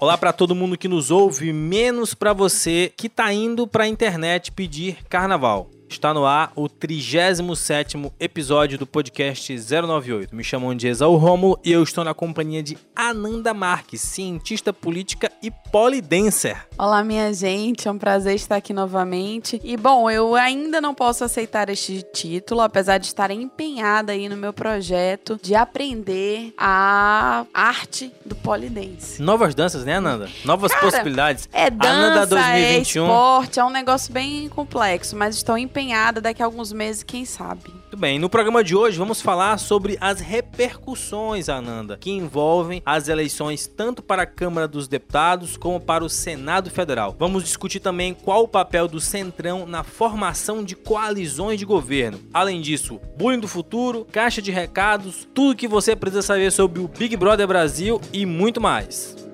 Olá 0.00 0.16
para 0.16 0.32
todo 0.32 0.54
mundo 0.54 0.78
que 0.78 0.86
nos 0.86 1.10
ouve, 1.10 1.52
menos 1.52 2.14
para 2.14 2.32
você 2.32 2.92
que 2.96 3.08
tá 3.08 3.32
indo 3.32 3.66
para 3.66 3.82
a 3.82 3.88
internet 3.88 4.52
pedir 4.52 4.98
carnaval. 5.08 5.68
Está 5.88 6.12
no 6.12 6.26
ar 6.26 6.52
o 6.54 6.68
37º 6.68 8.12
episódio 8.20 8.78
do 8.78 8.86
podcast 8.86 9.52
098. 9.56 10.36
Me 10.36 10.44
chamam 10.44 10.74
de 10.74 10.86
Exaú 10.86 11.16
Romulo 11.16 11.58
e 11.64 11.72
eu 11.72 11.82
estou 11.82 12.04
na 12.04 12.12
companhia 12.12 12.62
de 12.62 12.76
Ananda 12.94 13.54
Marques, 13.54 14.02
cientista 14.02 14.70
política 14.70 15.32
e 15.42 15.50
polidancer. 15.72 16.66
Olá, 16.76 17.02
minha 17.02 17.32
gente, 17.32 17.88
é 17.88 17.90
um 17.90 17.98
prazer 17.98 18.34
estar 18.34 18.56
aqui 18.56 18.74
novamente. 18.74 19.60
E 19.64 19.76
bom, 19.78 20.10
eu 20.10 20.34
ainda 20.34 20.78
não 20.78 20.94
posso 20.94 21.24
aceitar 21.24 21.70
este 21.70 22.02
título, 22.12 22.60
apesar 22.60 22.98
de 22.98 23.06
estar 23.06 23.30
empenhada 23.30 24.12
aí 24.12 24.28
no 24.28 24.36
meu 24.36 24.52
projeto 24.52 25.40
de 25.42 25.54
aprender 25.54 26.52
a 26.56 27.46
arte 27.52 28.12
do 28.26 28.36
polidense. 28.36 29.22
Novas 29.22 29.54
danças, 29.54 29.84
né, 29.84 29.96
Ananda? 29.96 30.28
Novas 30.44 30.70
Cara, 30.70 30.84
possibilidades. 30.84 31.48
É 31.50 31.70
dança, 31.70 31.90
Ananda 31.90 32.22
é 32.22 32.26
2021. 32.26 33.04
esporte, 33.04 33.58
é 33.58 33.64
um 33.64 33.70
negócio 33.70 34.12
bem 34.12 34.48
complexo, 34.50 35.16
mas 35.16 35.34
estou 35.34 35.56
empenhada 35.56 35.77
daqui 36.20 36.42
a 36.42 36.46
alguns 36.46 36.72
meses, 36.72 37.02
quem 37.02 37.24
sabe. 37.24 37.70
Muito 37.70 37.96
bem, 37.96 38.18
no 38.18 38.28
programa 38.28 38.62
de 38.64 38.74
hoje 38.74 38.98
vamos 38.98 39.20
falar 39.20 39.58
sobre 39.58 39.96
as 40.00 40.20
repercussões, 40.20 41.48
Ananda, 41.48 41.96
que 41.96 42.10
envolvem 42.10 42.82
as 42.84 43.08
eleições 43.08 43.66
tanto 43.66 44.02
para 44.02 44.22
a 44.22 44.26
Câmara 44.26 44.66
dos 44.66 44.88
Deputados 44.88 45.56
como 45.56 45.80
para 45.80 46.04
o 46.04 46.08
Senado 46.08 46.70
Federal. 46.70 47.14
Vamos 47.18 47.44
discutir 47.44 47.80
também 47.80 48.12
qual 48.14 48.42
o 48.42 48.48
papel 48.48 48.88
do 48.88 49.00
Centrão 49.00 49.66
na 49.66 49.84
formação 49.84 50.64
de 50.64 50.74
coalizões 50.74 51.58
de 51.58 51.64
governo. 51.64 52.20
Além 52.32 52.60
disso, 52.60 53.00
bullying 53.16 53.40
do 53.40 53.48
futuro, 53.48 54.06
caixa 54.10 54.42
de 54.42 54.50
recados, 54.50 55.28
tudo 55.32 55.56
que 55.56 55.68
você 55.68 55.94
precisa 55.94 56.22
saber 56.22 56.50
sobre 56.50 56.80
o 56.80 56.88
Big 56.88 57.16
Brother 57.16 57.46
Brasil 57.46 58.00
e 58.12 58.26
muito 58.26 58.60
mais. 58.60 59.27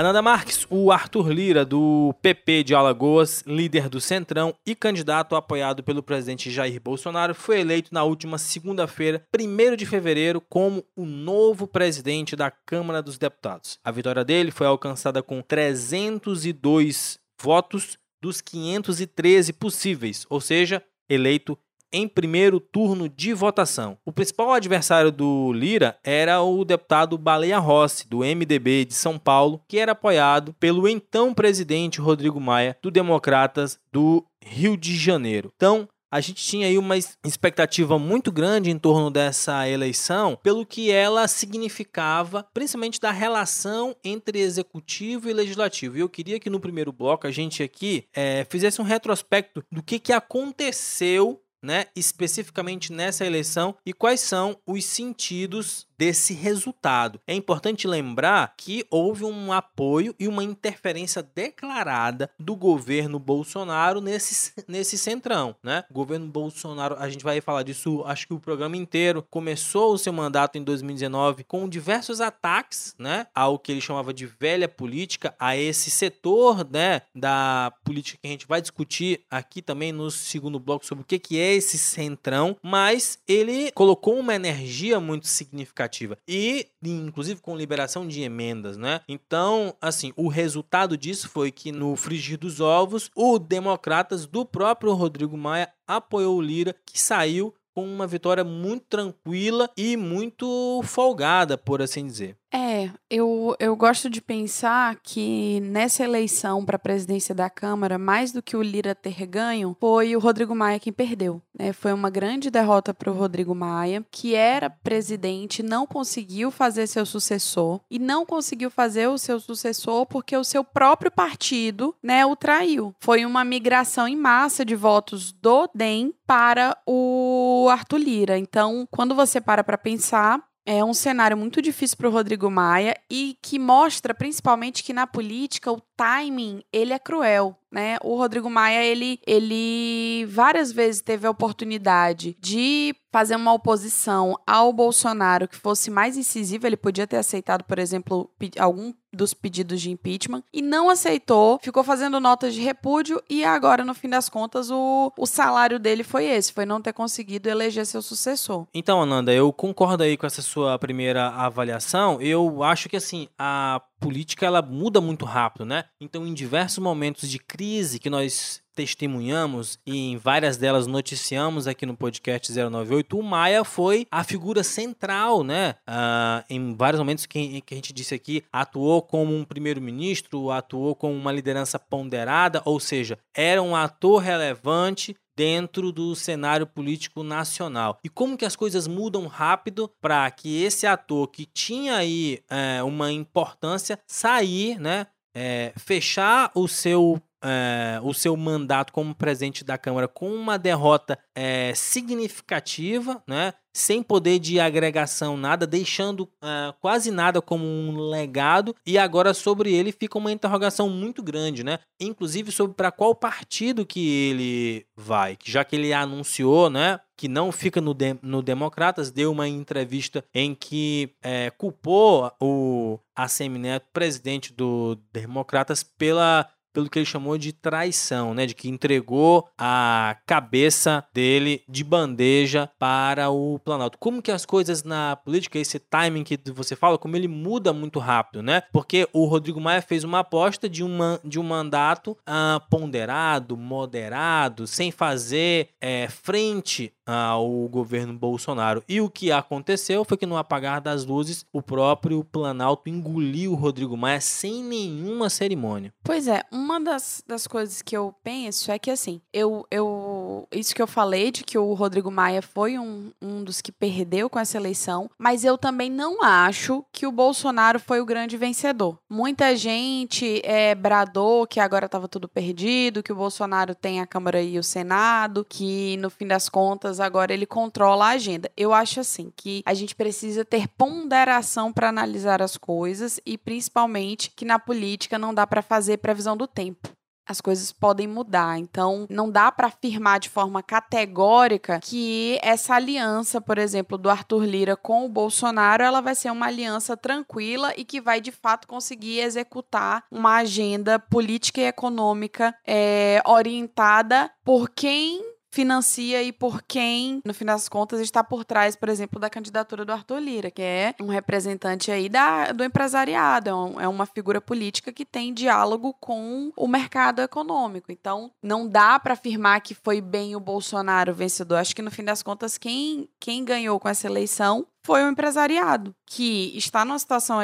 Ananda 0.00 0.22
Marques, 0.22 0.66
o 0.70 0.90
Arthur 0.90 1.28
Lira, 1.28 1.62
do 1.62 2.14
PP 2.22 2.64
de 2.64 2.74
Alagoas, 2.74 3.44
líder 3.46 3.86
do 3.90 4.00
Centrão 4.00 4.54
e 4.66 4.74
candidato 4.74 5.36
apoiado 5.36 5.82
pelo 5.82 6.02
presidente 6.02 6.50
Jair 6.50 6.80
Bolsonaro, 6.80 7.34
foi 7.34 7.60
eleito 7.60 7.92
na 7.92 8.02
última 8.02 8.38
segunda-feira, 8.38 9.22
1 9.38 9.76
de 9.76 9.84
fevereiro, 9.84 10.40
como 10.40 10.82
o 10.96 11.04
novo 11.04 11.66
presidente 11.66 12.34
da 12.34 12.50
Câmara 12.50 13.02
dos 13.02 13.18
Deputados. 13.18 13.78
A 13.84 13.90
vitória 13.90 14.24
dele 14.24 14.50
foi 14.50 14.66
alcançada 14.66 15.22
com 15.22 15.42
302 15.42 17.18
votos 17.38 17.98
dos 18.22 18.40
513 18.40 19.52
possíveis, 19.52 20.24
ou 20.30 20.40
seja, 20.40 20.82
eleito 21.10 21.58
em 21.92 22.08
primeiro 22.08 22.60
turno 22.60 23.08
de 23.08 23.32
votação. 23.32 23.96
O 24.04 24.12
principal 24.12 24.52
adversário 24.52 25.10
do 25.10 25.52
Lira 25.52 25.96
era 26.04 26.42
o 26.42 26.64
deputado 26.64 27.18
Baleia 27.18 27.58
Rossi, 27.58 28.08
do 28.08 28.18
MDB 28.18 28.84
de 28.84 28.94
São 28.94 29.18
Paulo, 29.18 29.62
que 29.68 29.78
era 29.78 29.92
apoiado 29.92 30.54
pelo 30.54 30.88
então 30.88 31.34
presidente 31.34 32.00
Rodrigo 32.00 32.40
Maia, 32.40 32.76
do 32.82 32.90
Democratas 32.90 33.78
do 33.92 34.24
Rio 34.42 34.76
de 34.76 34.96
Janeiro. 34.96 35.52
Então, 35.56 35.88
a 36.12 36.20
gente 36.20 36.42
tinha 36.44 36.66
aí 36.66 36.76
uma 36.76 36.96
expectativa 36.96 37.96
muito 37.96 38.32
grande 38.32 38.68
em 38.68 38.78
torno 38.78 39.10
dessa 39.10 39.68
eleição, 39.68 40.36
pelo 40.42 40.66
que 40.66 40.90
ela 40.90 41.28
significava, 41.28 42.44
principalmente 42.52 43.00
da 43.00 43.12
relação 43.12 43.94
entre 44.02 44.40
executivo 44.40 45.30
e 45.30 45.32
legislativo. 45.32 45.96
E 45.96 46.00
eu 46.00 46.08
queria 46.08 46.40
que 46.40 46.50
no 46.50 46.58
primeiro 46.58 46.92
bloco 46.92 47.28
a 47.28 47.30
gente 47.30 47.62
aqui 47.62 48.04
é, 48.12 48.44
fizesse 48.50 48.80
um 48.80 48.84
retrospecto 48.84 49.62
do 49.70 49.82
que, 49.82 50.00
que 50.00 50.12
aconteceu 50.12 51.40
né, 51.62 51.86
especificamente 51.94 52.92
nessa 52.92 53.24
eleição 53.24 53.76
e 53.84 53.92
quais 53.92 54.20
são 54.20 54.58
os 54.66 54.84
sentidos 54.84 55.86
desse 56.00 56.32
resultado. 56.32 57.20
É 57.26 57.34
importante 57.34 57.86
lembrar 57.86 58.54
que 58.56 58.86
houve 58.90 59.22
um 59.22 59.52
apoio 59.52 60.14
e 60.18 60.26
uma 60.26 60.42
interferência 60.42 61.22
declarada 61.22 62.30
do 62.38 62.56
governo 62.56 63.18
Bolsonaro 63.18 64.00
nesse, 64.00 64.54
nesse 64.66 64.96
centrão, 64.96 65.54
né? 65.62 65.84
O 65.90 65.92
governo 65.92 66.26
Bolsonaro, 66.26 66.96
a 66.98 67.06
gente 67.10 67.22
vai 67.22 67.42
falar 67.42 67.64
disso, 67.64 68.02
acho 68.06 68.26
que 68.26 68.32
o 68.32 68.40
programa 68.40 68.78
inteiro 68.78 69.26
começou 69.28 69.92
o 69.92 69.98
seu 69.98 70.10
mandato 70.10 70.56
em 70.56 70.64
2019 70.64 71.44
com 71.44 71.68
diversos 71.68 72.22
ataques, 72.22 72.94
né, 72.98 73.26
ao 73.34 73.58
que 73.58 73.70
ele 73.70 73.82
chamava 73.82 74.14
de 74.14 74.24
velha 74.24 74.68
política, 74.68 75.34
a 75.38 75.54
esse 75.54 75.90
setor, 75.90 76.66
né, 76.70 77.02
da 77.14 77.74
política 77.84 78.18
que 78.22 78.26
a 78.26 78.30
gente 78.30 78.46
vai 78.46 78.62
discutir 78.62 79.20
aqui 79.30 79.60
também 79.60 79.92
no 79.92 80.10
segundo 80.10 80.58
bloco 80.58 80.86
sobre 80.86 81.02
o 81.02 81.06
que 81.06 81.18
que 81.18 81.38
é 81.38 81.52
esse 81.52 81.76
centrão, 81.76 82.56
mas 82.62 83.18
ele 83.28 83.70
colocou 83.72 84.18
uma 84.18 84.34
energia 84.34 84.98
muito 84.98 85.28
significativa 85.28 85.89
e, 86.26 86.68
inclusive, 86.82 87.40
com 87.40 87.56
liberação 87.56 88.06
de 88.06 88.22
emendas, 88.22 88.76
né? 88.76 89.00
Então, 89.08 89.74
assim, 89.80 90.12
o 90.16 90.28
resultado 90.28 90.96
disso 90.96 91.28
foi 91.28 91.50
que 91.50 91.72
no 91.72 91.96
frigir 91.96 92.38
dos 92.38 92.60
ovos, 92.60 93.10
o 93.14 93.38
Democratas 93.38 94.26
do 94.26 94.44
próprio 94.44 94.92
Rodrigo 94.92 95.36
Maia 95.36 95.72
apoiou 95.86 96.36
o 96.36 96.42
Lira, 96.42 96.74
que 96.86 97.00
saiu 97.00 97.54
com 97.74 97.84
uma 97.84 98.06
vitória 98.06 98.44
muito 98.44 98.84
tranquila 98.86 99.70
e 99.76 99.96
muito 99.96 100.80
folgada, 100.84 101.56
por 101.56 101.80
assim 101.80 102.06
dizer. 102.06 102.36
É, 102.52 102.90
eu, 103.08 103.54
eu 103.60 103.76
gosto 103.76 104.10
de 104.10 104.20
pensar 104.20 104.96
que 105.02 105.60
nessa 105.60 106.02
eleição 106.02 106.64
para 106.64 106.76
a 106.76 106.80
presidência 106.80 107.34
da 107.34 107.48
Câmara, 107.48 107.96
mais 107.96 108.32
do 108.32 108.42
que 108.42 108.56
o 108.56 108.62
Lira 108.62 108.94
ter 108.94 109.24
ganho, 109.26 109.76
foi 109.78 110.16
o 110.16 110.18
Rodrigo 110.18 110.54
Maia 110.54 110.80
quem 110.80 110.92
perdeu. 110.92 111.40
Né? 111.56 111.72
Foi 111.72 111.92
uma 111.92 112.10
grande 112.10 112.50
derrota 112.50 112.92
para 112.92 113.10
o 113.10 113.14
Rodrigo 113.14 113.54
Maia, 113.54 114.04
que 114.10 114.34
era 114.34 114.68
presidente, 114.68 115.62
não 115.62 115.86
conseguiu 115.86 116.50
fazer 116.50 116.86
seu 116.88 117.06
sucessor 117.06 117.80
e 117.88 117.98
não 117.98 118.26
conseguiu 118.26 118.70
fazer 118.70 119.08
o 119.08 119.18
seu 119.18 119.38
sucessor 119.38 120.06
porque 120.06 120.36
o 120.36 120.44
seu 120.44 120.64
próprio 120.64 121.10
partido 121.10 121.94
né, 122.02 122.26
o 122.26 122.34
traiu. 122.34 122.94
Foi 122.98 123.24
uma 123.24 123.44
migração 123.44 124.08
em 124.08 124.16
massa 124.16 124.64
de 124.64 124.74
votos 124.74 125.32
do 125.32 125.68
DEM 125.72 126.12
para 126.26 126.76
o 126.86 127.68
Arthur 127.70 127.98
Lira. 127.98 128.38
Então, 128.38 128.86
quando 128.90 129.14
você 129.14 129.40
para 129.40 129.62
para 129.62 129.78
pensar, 129.78 130.49
é 130.66 130.84
um 130.84 130.94
cenário 130.94 131.36
muito 131.36 131.60
difícil 131.62 131.96
para 131.96 132.08
o 132.08 132.12
Rodrigo 132.12 132.50
Maia 132.50 132.94
e 133.10 133.36
que 133.42 133.58
mostra 133.58 134.14
principalmente 134.14 134.82
que 134.82 134.92
na 134.92 135.06
política 135.06 135.72
o 135.72 135.80
timing 135.96 136.62
ele 136.72 136.92
é 136.92 136.98
cruel, 136.98 137.56
né? 137.70 137.96
O 138.02 138.16
Rodrigo 138.16 138.50
Maia 138.50 138.84
ele, 138.84 139.20
ele 139.26 140.26
várias 140.26 140.72
vezes 140.72 141.00
teve 141.00 141.26
a 141.26 141.30
oportunidade 141.30 142.36
de 142.40 142.94
fazer 143.12 143.36
uma 143.36 143.52
oposição 143.52 144.36
ao 144.46 144.72
Bolsonaro 144.72 145.48
que 145.48 145.56
fosse 145.56 145.90
mais 145.90 146.16
incisiva. 146.16 146.66
Ele 146.66 146.76
podia 146.76 147.06
ter 147.06 147.16
aceitado, 147.16 147.64
por 147.64 147.78
exemplo, 147.78 148.30
algum 148.58 148.92
dos 149.12 149.34
pedidos 149.34 149.80
de 149.80 149.90
impeachment 149.90 150.44
e 150.52 150.62
não 150.62 150.88
aceitou, 150.88 151.58
ficou 151.60 151.82
fazendo 151.82 152.20
notas 152.20 152.54
de 152.54 152.60
repúdio 152.60 153.20
e 153.28 153.44
agora, 153.44 153.84
no 153.84 153.92
fim 153.92 154.08
das 154.08 154.28
contas, 154.28 154.70
o, 154.70 155.12
o 155.18 155.26
salário 155.26 155.80
dele 155.80 156.04
foi 156.04 156.26
esse, 156.26 156.52
foi 156.52 156.64
não 156.64 156.80
ter 156.80 156.92
conseguido 156.92 157.48
eleger 157.48 157.84
seu 157.84 158.02
sucessor. 158.02 158.66
Então, 158.72 159.02
Ananda, 159.02 159.32
eu 159.32 159.52
concordo 159.52 160.04
aí 160.04 160.16
com 160.16 160.26
essa 160.26 160.42
sua 160.42 160.78
primeira 160.78 161.28
avaliação. 161.28 162.20
Eu 162.20 162.62
acho 162.62 162.88
que 162.88 162.96
assim, 162.96 163.28
a 163.36 163.82
política 164.00 164.46
ela 164.46 164.62
muda 164.62 165.00
muito 165.00 165.24
rápido, 165.24 165.64
né? 165.64 165.84
Então, 166.00 166.26
em 166.26 166.34
diversos 166.34 166.78
momentos 166.78 167.28
de 167.28 167.38
crise 167.38 167.98
que 167.98 168.08
nós 168.08 168.62
testemunhamos 168.74 169.78
e 169.86 170.12
em 170.12 170.16
várias 170.16 170.56
delas 170.56 170.86
noticiamos 170.86 171.66
aqui 171.66 171.84
no 171.84 171.94
podcast 171.94 172.50
098, 172.50 173.18
o 173.18 173.22
Maia 173.22 173.62
foi 173.62 174.06
a 174.10 174.24
figura 174.24 174.64
central, 174.64 175.44
né? 175.44 175.74
Uh, 175.86 176.44
em 176.48 176.74
vários 176.74 176.98
momentos 176.98 177.26
que, 177.26 177.60
que 177.60 177.74
a 177.74 177.76
gente 177.76 177.92
disse 177.92 178.14
aqui, 178.14 178.42
atuou 178.50 179.02
como 179.02 179.36
um 179.36 179.44
primeiro-ministro, 179.44 180.50
atuou 180.50 180.94
como 180.94 181.14
uma 181.14 181.32
liderança 181.32 181.78
ponderada, 181.78 182.62
ou 182.64 182.80
seja, 182.80 183.18
era 183.34 183.62
um 183.62 183.76
ator 183.76 184.22
relevante 184.22 185.14
dentro 185.40 185.90
do 185.90 186.14
cenário 186.14 186.66
político 186.66 187.22
nacional. 187.22 187.98
E 188.04 188.10
como 188.10 188.36
que 188.36 188.44
as 188.44 188.54
coisas 188.54 188.86
mudam 188.86 189.26
rápido 189.26 189.90
para 189.98 190.30
que 190.30 190.62
esse 190.62 190.86
ator 190.86 191.28
que 191.28 191.46
tinha 191.46 191.96
aí 191.96 192.40
é, 192.50 192.82
uma 192.82 193.10
importância 193.10 193.98
sair, 194.06 194.78
né? 194.78 195.06
É, 195.34 195.72
fechar 195.78 196.50
o 196.54 196.68
seu 196.68 197.22
é, 197.42 198.00
o 198.02 198.12
seu 198.12 198.36
mandato 198.36 198.92
como 198.92 199.14
presidente 199.14 199.64
da 199.64 199.78
Câmara 199.78 200.08
com 200.08 200.32
uma 200.32 200.58
derrota 200.58 201.18
é, 201.34 201.72
significativa, 201.74 203.22
né? 203.26 203.54
sem 203.72 204.02
poder 204.02 204.38
de 204.38 204.58
agregação 204.58 205.36
nada, 205.36 205.66
deixando 205.66 206.20
uh, 206.20 206.72
quase 206.80 207.10
nada 207.10 207.40
como 207.40 207.64
um 207.64 208.08
legado. 208.10 208.74
E 208.84 208.98
agora 208.98 209.32
sobre 209.32 209.72
ele 209.72 209.92
fica 209.92 210.18
uma 210.18 210.32
interrogação 210.32 210.88
muito 210.88 211.22
grande, 211.22 211.62
né? 211.62 211.78
Inclusive 212.00 212.50
sobre 212.50 212.74
para 212.74 212.90
qual 212.90 213.14
partido 213.14 213.86
que 213.86 214.08
ele 214.08 214.86
vai, 214.96 215.36
já 215.44 215.64
que 215.64 215.76
ele 215.76 215.92
anunciou, 215.92 216.68
né? 216.68 217.00
Que 217.16 217.28
não 217.28 217.52
fica 217.52 217.80
no, 217.80 217.94
de, 217.94 218.16
no 218.22 218.42
Democratas, 218.42 219.10
deu 219.10 219.30
uma 219.30 219.46
entrevista 219.46 220.24
em 220.34 220.54
que 220.54 221.14
é, 221.22 221.50
culpou 221.50 222.32
o 222.40 222.98
Assemineto, 223.14 223.86
presidente 223.92 224.52
do 224.52 224.98
Democratas, 225.12 225.82
pela 225.82 226.48
pelo 226.72 226.88
que 226.88 226.98
ele 226.98 227.06
chamou 227.06 227.36
de 227.36 227.52
traição, 227.52 228.34
né? 228.34 228.46
De 228.46 228.54
que 228.54 228.68
entregou 228.68 229.48
a 229.58 230.16
cabeça 230.26 231.04
dele 231.12 231.62
de 231.68 231.84
bandeja 231.84 232.70
para 232.78 233.30
o 233.30 233.58
Planalto. 233.58 233.98
Como 233.98 234.22
que 234.22 234.30
as 234.30 234.44
coisas 234.44 234.82
na 234.82 235.16
política, 235.16 235.58
esse 235.58 235.78
timing 235.78 236.24
que 236.24 236.38
você 236.52 236.74
fala, 236.74 236.98
como 236.98 237.16
ele 237.16 237.28
muda 237.28 237.72
muito 237.72 237.98
rápido, 237.98 238.42
né? 238.42 238.62
Porque 238.72 239.08
o 239.12 239.24
Rodrigo 239.26 239.60
Maia 239.60 239.82
fez 239.82 240.04
uma 240.04 240.20
aposta 240.20 240.68
de, 240.68 240.82
uma, 240.82 241.20
de 241.24 241.38
um 241.38 241.42
mandato 241.42 242.16
ah, 242.26 242.60
ponderado, 242.70 243.56
moderado, 243.56 244.66
sem 244.66 244.90
fazer 244.90 245.70
é, 245.80 246.08
frente 246.08 246.92
ao 247.10 247.68
governo 247.68 248.12
Bolsonaro. 248.12 248.82
E 248.88 249.00
o 249.00 249.10
que 249.10 249.32
aconteceu 249.32 250.04
foi 250.04 250.16
que 250.16 250.26
no 250.26 250.36
apagar 250.36 250.80
das 250.80 251.04
luzes, 251.04 251.44
o 251.52 251.62
próprio 251.62 252.24
Planalto 252.24 252.88
engoliu 252.88 253.52
o 253.52 253.56
Rodrigo 253.56 253.96
Maia 253.96 254.20
sem 254.20 254.62
nenhuma 254.62 255.28
cerimônia. 255.28 255.92
Pois 256.02 256.28
é, 256.28 256.42
uma 256.50 256.80
das, 256.80 257.22
das 257.26 257.46
coisas 257.46 257.82
que 257.82 257.96
eu 257.96 258.14
penso 258.22 258.70
é 258.70 258.78
que 258.78 258.90
assim, 258.90 259.20
eu, 259.32 259.66
eu 259.70 260.46
isso 260.52 260.74
que 260.74 260.82
eu 260.82 260.86
falei 260.86 261.30
de 261.30 261.44
que 261.44 261.58
o 261.58 261.74
Rodrigo 261.74 262.10
Maia 262.10 262.42
foi 262.42 262.78
um, 262.78 263.10
um 263.20 263.42
dos 263.42 263.60
que 263.60 263.72
perdeu 263.72 264.28
com 264.28 264.38
essa 264.38 264.56
eleição, 264.56 265.10
mas 265.18 265.44
eu 265.44 265.58
também 265.58 265.90
não 265.90 266.22
acho 266.22 266.84
que 266.92 267.06
o 267.06 267.12
Bolsonaro 267.12 267.80
foi 267.80 268.00
o 268.00 268.06
grande 268.06 268.36
vencedor. 268.36 268.98
Muita 269.08 269.56
gente 269.56 270.40
é, 270.44 270.74
bradou 270.74 271.46
que 271.46 271.60
agora 271.60 271.86
estava 271.86 272.08
tudo 272.08 272.28
perdido, 272.28 273.02
que 273.02 273.12
o 273.12 273.16
Bolsonaro 273.16 273.74
tem 273.74 274.00
a 274.00 274.06
Câmara 274.06 274.40
e 274.42 274.58
o 274.58 274.62
Senado, 274.62 275.44
que 275.48 275.96
no 275.96 276.10
fim 276.10 276.26
das 276.26 276.48
contas 276.48 276.99
agora 277.00 277.32
ele 277.32 277.46
controla 277.46 278.06
a 278.06 278.10
agenda. 278.10 278.50
Eu 278.56 278.72
acho 278.72 279.00
assim 279.00 279.32
que 279.36 279.62
a 279.64 279.74
gente 279.74 279.94
precisa 279.94 280.44
ter 280.44 280.68
ponderação 280.68 281.72
para 281.72 281.88
analisar 281.88 282.42
as 282.42 282.56
coisas 282.56 283.20
e 283.24 283.36
principalmente 283.36 284.30
que 284.30 284.44
na 284.44 284.58
política 284.58 285.18
não 285.18 285.34
dá 285.34 285.46
para 285.46 285.62
fazer 285.62 285.98
previsão 285.98 286.36
do 286.36 286.46
tempo 286.46 286.90
as 287.30 287.40
coisas 287.40 287.70
podem 287.70 288.08
mudar. 288.08 288.58
Então, 288.58 289.06
não 289.08 289.30
dá 289.30 289.52
para 289.52 289.68
afirmar 289.68 290.18
de 290.18 290.28
forma 290.28 290.62
categórica 290.62 291.78
que 291.80 292.38
essa 292.42 292.74
aliança, 292.74 293.40
por 293.40 293.56
exemplo, 293.56 293.96
do 293.96 294.10
Arthur 294.10 294.44
Lira 294.44 294.76
com 294.76 295.06
o 295.06 295.08
Bolsonaro, 295.08 295.84
ela 295.84 296.00
vai 296.00 296.16
ser 296.16 296.30
uma 296.30 296.46
aliança 296.46 296.96
tranquila 296.96 297.72
e 297.76 297.84
que 297.84 298.00
vai 298.00 298.20
de 298.20 298.32
fato 298.32 298.66
conseguir 298.66 299.20
executar 299.20 300.04
uma 300.10 300.38
agenda 300.38 300.98
política 300.98 301.60
e 301.60 301.66
econômica 301.66 302.54
é, 302.66 303.22
orientada 303.24 304.30
por 304.44 304.68
quem 304.68 305.22
financia 305.50 306.22
e 306.22 306.32
por 306.32 306.62
quem, 306.62 307.20
no 307.24 307.34
fim 307.34 307.44
das 307.44 307.68
contas, 307.68 308.00
está 308.00 308.22
por 308.22 308.44
trás, 308.44 308.76
por 308.76 308.88
exemplo, 308.88 309.18
da 309.18 309.28
candidatura 309.28 309.84
do 309.84 309.92
Arthur 309.92 310.18
Lira, 310.18 310.50
que 310.50 310.62
é 310.62 310.94
um 311.00 311.08
representante 311.08 311.90
aí 311.90 312.08
da, 312.08 312.52
do 312.52 312.62
empresariado, 312.62 313.50
é, 313.50 313.54
um, 313.54 313.80
é 313.80 313.88
uma 313.88 314.06
figura 314.06 314.40
política 314.40 314.92
que 314.92 315.04
tem 315.04 315.34
diálogo 315.34 315.94
com 316.00 316.52
o 316.56 316.68
mercado 316.68 317.20
econômico. 317.20 317.90
Então, 317.90 318.30
não 318.42 318.68
dá 318.68 318.98
para 318.98 319.14
afirmar 319.14 319.60
que 319.60 319.74
foi 319.74 320.00
bem 320.00 320.36
o 320.36 320.40
Bolsonaro 320.40 321.12
vencedor. 321.12 321.56
Acho 321.56 321.74
que, 321.74 321.82
no 321.82 321.90
fim 321.90 322.04
das 322.04 322.22
contas, 322.22 322.56
quem, 322.56 323.08
quem 323.18 323.44
ganhou 323.44 323.78
com 323.80 323.88
essa 323.88 324.06
eleição 324.06 324.66
foi 324.90 325.04
o 325.04 325.08
empresariado, 325.08 325.94
que 326.04 326.50
está 326.58 326.84
numa 326.84 326.98
situação 326.98 327.38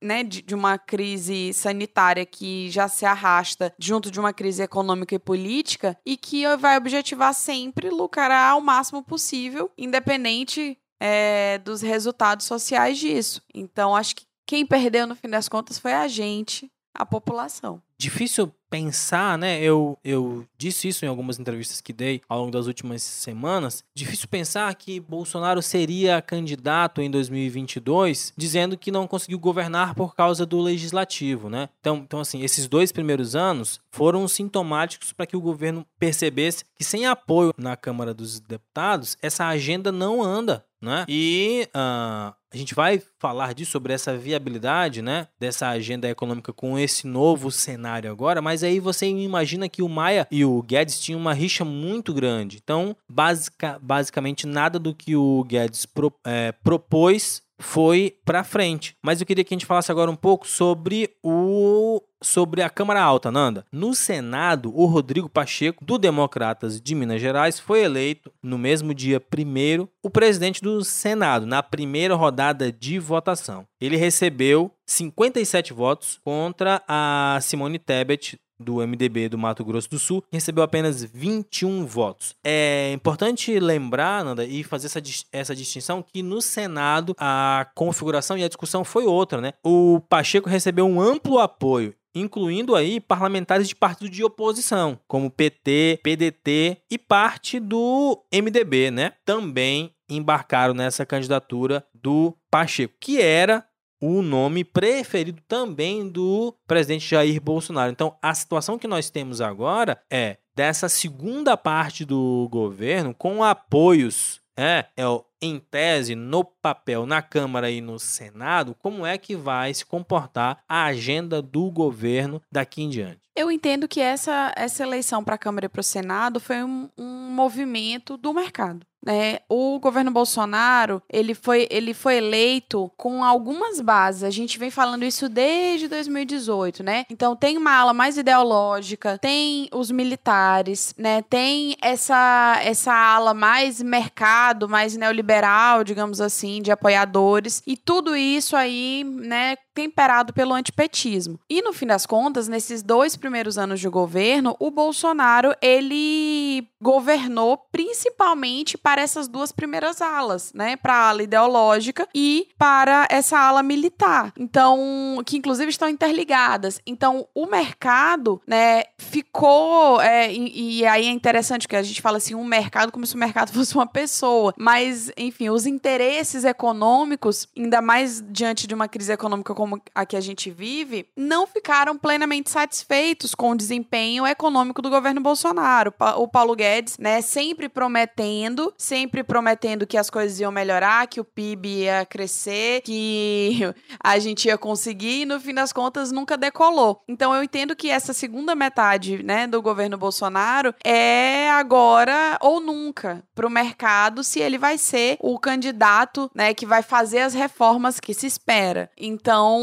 né, 0.00 0.22
de, 0.22 0.42
de, 0.42 0.54
uma 0.54 0.78
crise 0.78 1.52
sanitária 1.52 2.24
que 2.24 2.70
já 2.70 2.86
se 2.86 3.04
arrasta 3.04 3.74
junto 3.76 4.12
de 4.12 4.20
uma 4.20 4.32
crise 4.32 4.62
econômica 4.62 5.12
e 5.12 5.18
política 5.18 5.98
e 6.06 6.16
que 6.16 6.44
vai 6.56 6.76
objetivar 6.76 7.34
sempre 7.34 7.90
lucrar 7.90 8.52
ao 8.52 8.60
máximo 8.60 9.02
possível, 9.02 9.72
independente 9.76 10.78
é, 11.00 11.58
dos 11.58 11.82
resultados 11.82 12.46
sociais 12.46 12.96
disso. 12.96 13.42
Então, 13.52 13.96
acho 13.96 14.14
que 14.14 14.26
quem 14.46 14.64
perdeu 14.64 15.04
no 15.04 15.16
fim 15.16 15.28
das 15.28 15.48
contas 15.48 15.80
foi 15.80 15.94
a 15.94 16.06
gente, 16.06 16.70
a 16.94 17.04
população. 17.04 17.82
Difícil 17.98 18.54
pensar, 18.70 19.38
né? 19.38 19.60
Eu, 19.60 19.98
eu 20.04 20.44
disse 20.56 20.88
isso 20.88 21.04
em 21.04 21.08
algumas 21.08 21.38
entrevistas 21.38 21.80
que 21.80 21.92
dei 21.92 22.20
ao 22.28 22.40
longo 22.40 22.50
das 22.50 22.66
últimas 22.66 23.02
semanas. 23.02 23.84
Difícil 23.94 24.28
pensar 24.28 24.74
que 24.74 25.00
Bolsonaro 25.00 25.62
seria 25.62 26.20
candidato 26.20 27.00
em 27.00 27.10
2022 27.10 28.32
dizendo 28.36 28.76
que 28.76 28.90
não 28.90 29.06
conseguiu 29.06 29.38
governar 29.38 29.94
por 29.94 30.14
causa 30.14 30.44
do 30.44 30.60
legislativo, 30.60 31.48
né? 31.48 31.68
Então, 31.80 31.96
então 31.96 32.20
assim, 32.20 32.42
esses 32.42 32.66
dois 32.66 32.92
primeiros 32.92 33.36
anos 33.36 33.80
foram 33.90 34.26
sintomáticos 34.26 35.12
para 35.12 35.26
que 35.26 35.36
o 35.36 35.40
governo 35.40 35.86
percebesse 35.98 36.64
que 36.76 36.84
sem 36.84 37.06
apoio 37.06 37.54
na 37.56 37.76
Câmara 37.76 38.12
dos 38.12 38.40
Deputados, 38.40 39.16
essa 39.22 39.46
agenda 39.46 39.92
não 39.92 40.22
anda. 40.22 40.64
Né? 40.84 41.06
E 41.08 41.66
uh, 41.68 42.34
a 42.52 42.56
gente 42.56 42.74
vai 42.74 43.02
falar 43.18 43.54
disso 43.54 43.72
sobre 43.72 43.94
essa 43.94 44.14
viabilidade, 44.18 45.00
né, 45.00 45.28
dessa 45.40 45.68
agenda 45.68 46.06
econômica 46.10 46.52
com 46.52 46.78
esse 46.78 47.06
novo 47.06 47.50
cenário 47.50 48.10
agora, 48.10 48.42
mas 48.42 48.62
aí 48.64 48.80
você 48.80 49.06
imagina 49.06 49.68
que 49.68 49.82
o 49.82 49.88
Maia 49.88 50.26
e 50.30 50.44
o 50.44 50.62
Guedes 50.62 51.00
tinham 51.00 51.20
uma 51.20 51.32
rixa 51.32 51.64
muito 51.64 52.12
grande. 52.12 52.58
Então, 52.62 52.96
basic, 53.08 53.54
basicamente 53.80 54.46
nada 54.46 54.78
do 54.78 54.94
que 54.94 55.14
o 55.14 55.44
Guedes 55.44 55.86
pro, 55.86 56.12
é, 56.24 56.52
propôs 56.52 57.42
foi 57.58 58.16
para 58.24 58.44
frente. 58.44 58.96
Mas 59.02 59.20
eu 59.20 59.26
queria 59.26 59.44
que 59.44 59.54
a 59.54 59.56
gente 59.56 59.66
falasse 59.66 59.90
agora 59.90 60.10
um 60.10 60.16
pouco 60.16 60.46
sobre 60.46 61.10
o 61.22 62.02
sobre 62.22 62.62
a 62.62 62.70
Câmara 62.70 63.02
Alta, 63.02 63.30
Nanda. 63.30 63.66
No 63.70 63.94
Senado, 63.94 64.74
o 64.74 64.86
Rodrigo 64.86 65.28
Pacheco, 65.28 65.84
do 65.84 65.98
Democratas 65.98 66.80
de 66.80 66.94
Minas 66.94 67.20
Gerais, 67.20 67.60
foi 67.60 67.82
eleito 67.82 68.32
no 68.42 68.56
mesmo 68.56 68.94
dia 68.94 69.20
primeiro 69.20 69.90
o 70.02 70.08
presidente 70.08 70.62
do 70.62 70.82
Senado, 70.82 71.44
na 71.44 71.62
primeira 71.62 72.14
rodada 72.14 72.72
de 72.72 72.98
votação. 72.98 73.66
Ele 73.78 73.98
recebeu 73.98 74.70
57 74.86 75.74
votos 75.74 76.18
contra 76.24 76.82
a 76.88 77.38
Simone 77.42 77.78
Tebet 77.78 78.38
do 78.64 78.76
MDB 78.76 79.28
do 79.28 79.38
Mato 79.38 79.64
Grosso 79.64 79.90
do 79.90 79.98
Sul, 79.98 80.24
recebeu 80.32 80.64
apenas 80.64 81.04
21 81.04 81.86
votos. 81.86 82.34
É 82.42 82.92
importante 82.92 83.58
lembrar, 83.60 84.24
Nanda, 84.24 84.44
e 84.44 84.64
fazer 84.64 84.86
essa, 84.86 85.02
essa 85.32 85.54
distinção 85.54 86.02
que 86.02 86.22
no 86.22 86.40
Senado 86.40 87.14
a 87.18 87.66
configuração 87.74 88.36
e 88.36 88.42
a 88.42 88.48
discussão 88.48 88.84
foi 88.84 89.04
outra, 89.04 89.40
né? 89.40 89.52
O 89.62 90.00
Pacheco 90.08 90.48
recebeu 90.48 90.86
um 90.86 91.00
amplo 91.00 91.38
apoio 91.38 91.94
incluindo 92.14 92.76
aí 92.76 93.00
parlamentares 93.00 93.68
de 93.68 93.74
partidos 93.74 94.14
de 94.14 94.22
oposição, 94.22 94.98
como 95.08 95.30
PT, 95.30 95.98
PDT 96.02 96.78
e 96.88 96.96
parte 96.96 97.58
do 97.58 98.22
MDB, 98.32 98.90
né? 98.90 99.12
Também 99.24 99.92
embarcaram 100.08 100.74
nessa 100.74 101.04
candidatura 101.04 101.84
do 101.92 102.36
Pacheco, 102.50 102.94
que 103.00 103.20
era 103.20 103.66
o 104.06 104.20
nome 104.20 104.64
preferido 104.64 105.40
também 105.48 106.06
do 106.06 106.54
presidente 106.66 107.08
Jair 107.08 107.40
Bolsonaro. 107.40 107.90
Então, 107.90 108.14
a 108.20 108.34
situação 108.34 108.78
que 108.78 108.86
nós 108.86 109.08
temos 109.08 109.40
agora 109.40 109.98
é 110.10 110.36
dessa 110.54 110.90
segunda 110.90 111.56
parte 111.56 112.04
do 112.04 112.46
governo 112.50 113.14
com 113.14 113.42
apoios, 113.42 114.40
é, 114.56 114.84
é 114.94 115.04
em 115.40 115.58
tese, 115.58 116.14
no 116.14 116.44
papel, 116.44 117.06
na 117.06 117.22
Câmara 117.22 117.70
e 117.70 117.80
no 117.80 117.98
Senado, 117.98 118.76
como 118.78 119.06
é 119.06 119.16
que 119.16 119.34
vai 119.34 119.72
se 119.72 119.84
comportar 119.84 120.62
a 120.68 120.84
agenda 120.84 121.40
do 121.40 121.70
governo 121.70 122.42
daqui 122.52 122.82
em 122.82 122.90
diante? 122.90 123.20
Eu 123.36 123.50
entendo 123.50 123.88
que 123.88 124.00
essa, 124.00 124.52
essa 124.56 124.82
eleição 124.82 125.24
para 125.24 125.34
a 125.34 125.38
Câmara 125.38 125.66
e 125.66 125.68
para 125.68 125.80
o 125.80 125.84
Senado 125.84 126.38
foi 126.38 126.62
um, 126.62 126.88
um 126.96 127.30
movimento 127.30 128.16
do 128.16 128.32
mercado. 128.32 128.86
É, 129.06 129.42
o 129.48 129.78
governo 129.78 130.10
Bolsonaro 130.10 131.02
ele 131.10 131.34
foi, 131.34 131.66
ele 131.70 131.92
foi 131.92 132.16
eleito 132.16 132.90
com 132.96 133.22
algumas 133.22 133.80
bases. 133.80 134.24
A 134.24 134.30
gente 134.30 134.58
vem 134.58 134.70
falando 134.70 135.04
isso 135.04 135.28
desde 135.28 135.88
2018, 135.88 136.82
né? 136.82 137.04
Então 137.10 137.36
tem 137.36 137.56
uma 137.56 137.72
ala 137.72 137.92
mais 137.92 138.16
ideológica, 138.16 139.18
tem 139.18 139.68
os 139.72 139.90
militares, 139.90 140.94
né? 140.98 141.22
Tem 141.22 141.76
essa 141.82 142.58
essa 142.62 142.92
ala 142.92 143.34
mais 143.34 143.82
mercado, 143.82 144.68
mais 144.68 144.96
neoliberal, 144.96 145.84
digamos 145.84 146.20
assim, 146.20 146.62
de 146.62 146.70
apoiadores 146.70 147.62
e 147.66 147.76
tudo 147.76 148.16
isso 148.16 148.56
aí, 148.56 149.04
né? 149.04 149.56
Temperado 149.74 150.32
pelo 150.32 150.54
antipetismo. 150.54 151.38
E 151.50 151.60
no 151.60 151.72
fim 151.72 151.86
das 151.86 152.06
contas, 152.06 152.48
nesses 152.48 152.82
dois 152.82 153.16
primeiros 153.16 153.58
anos 153.58 153.80
de 153.80 153.88
governo, 153.88 154.56
o 154.60 154.70
Bolsonaro 154.70 155.54
ele 155.60 156.66
governou 156.80 157.58
principalmente 157.72 158.76
para 158.76 159.00
essas 159.00 159.26
duas 159.26 159.50
primeiras 159.50 160.02
alas, 160.02 160.52
né? 160.54 160.76
Para 160.76 160.94
a 160.94 161.08
ala 161.08 161.22
ideológica 161.22 162.06
e 162.14 162.48
para 162.58 163.08
essa 163.10 163.38
ala 163.38 163.62
militar. 163.62 164.32
Então, 164.38 165.22
que 165.24 165.38
inclusive 165.38 165.70
estão 165.70 165.88
interligadas. 165.88 166.80
Então, 166.86 167.26
o 167.34 167.46
mercado, 167.46 168.40
né, 168.46 168.84
ficou. 168.98 170.00
É, 170.00 170.30
e, 170.30 170.80
e, 170.80 170.86
aí 170.86 171.06
é 171.06 171.10
interessante 171.10 171.66
que 171.66 171.74
a 171.74 171.82
gente 171.82 172.02
fala 172.02 172.18
assim, 172.18 172.34
um 172.34 172.44
mercado 172.44 172.92
como 172.92 173.06
se 173.06 173.14
o 173.14 173.18
mercado 173.18 173.50
fosse 173.54 173.74
uma 173.74 173.86
pessoa. 173.86 174.52
Mas, 174.58 175.10
enfim, 175.16 175.48
os 175.48 175.64
interesses 175.64 176.44
econômicos, 176.44 177.48
ainda 177.56 177.80
mais 177.80 178.22
diante 178.28 178.66
de 178.66 178.74
uma 178.74 178.88
crise 178.88 179.12
econômica 179.12 179.54
como 179.54 179.63
a 179.94 180.06
que 180.06 180.16
a 180.16 180.20
gente 180.20 180.50
vive, 180.50 181.06
não 181.16 181.46
ficaram 181.46 181.96
plenamente 181.96 182.50
satisfeitos 182.50 183.34
com 183.34 183.50
o 183.50 183.56
desempenho 183.56 184.26
econômico 184.26 184.82
do 184.82 184.90
governo 184.90 185.20
Bolsonaro. 185.20 185.92
O 186.16 186.28
Paulo 186.28 186.54
Guedes, 186.54 186.98
né, 186.98 187.20
sempre 187.20 187.68
prometendo, 187.68 188.72
sempre 188.76 189.22
prometendo 189.22 189.86
que 189.86 189.96
as 189.96 190.10
coisas 190.10 190.40
iam 190.40 190.52
melhorar, 190.52 191.06
que 191.06 191.20
o 191.20 191.24
PIB 191.24 191.84
ia 191.84 192.06
crescer, 192.06 192.82
que 192.82 193.60
a 194.02 194.18
gente 194.18 194.46
ia 194.46 194.58
conseguir 194.58 195.22
e 195.22 195.26
no 195.26 195.40
fim 195.40 195.54
das 195.54 195.72
contas 195.72 196.10
nunca 196.10 196.36
decolou. 196.36 197.02
Então 197.08 197.34
eu 197.34 197.42
entendo 197.42 197.76
que 197.76 197.90
essa 197.90 198.12
segunda 198.12 198.54
metade, 198.54 199.22
né, 199.22 199.46
do 199.46 199.60
governo 199.62 199.96
Bolsonaro 199.96 200.74
é 200.84 201.50
agora 201.50 202.38
ou 202.40 202.60
nunca 202.60 203.22
para 203.34 203.46
o 203.46 203.50
mercado 203.50 204.22
se 204.22 204.40
ele 204.40 204.58
vai 204.58 204.78
ser 204.78 205.16
o 205.20 205.38
candidato, 205.38 206.30
né, 206.34 206.54
que 206.54 206.66
vai 206.66 206.82
fazer 206.82 207.20
as 207.20 207.34
reformas 207.34 208.00
que 208.00 208.14
se 208.14 208.26
espera. 208.26 208.90
Então 208.96 209.53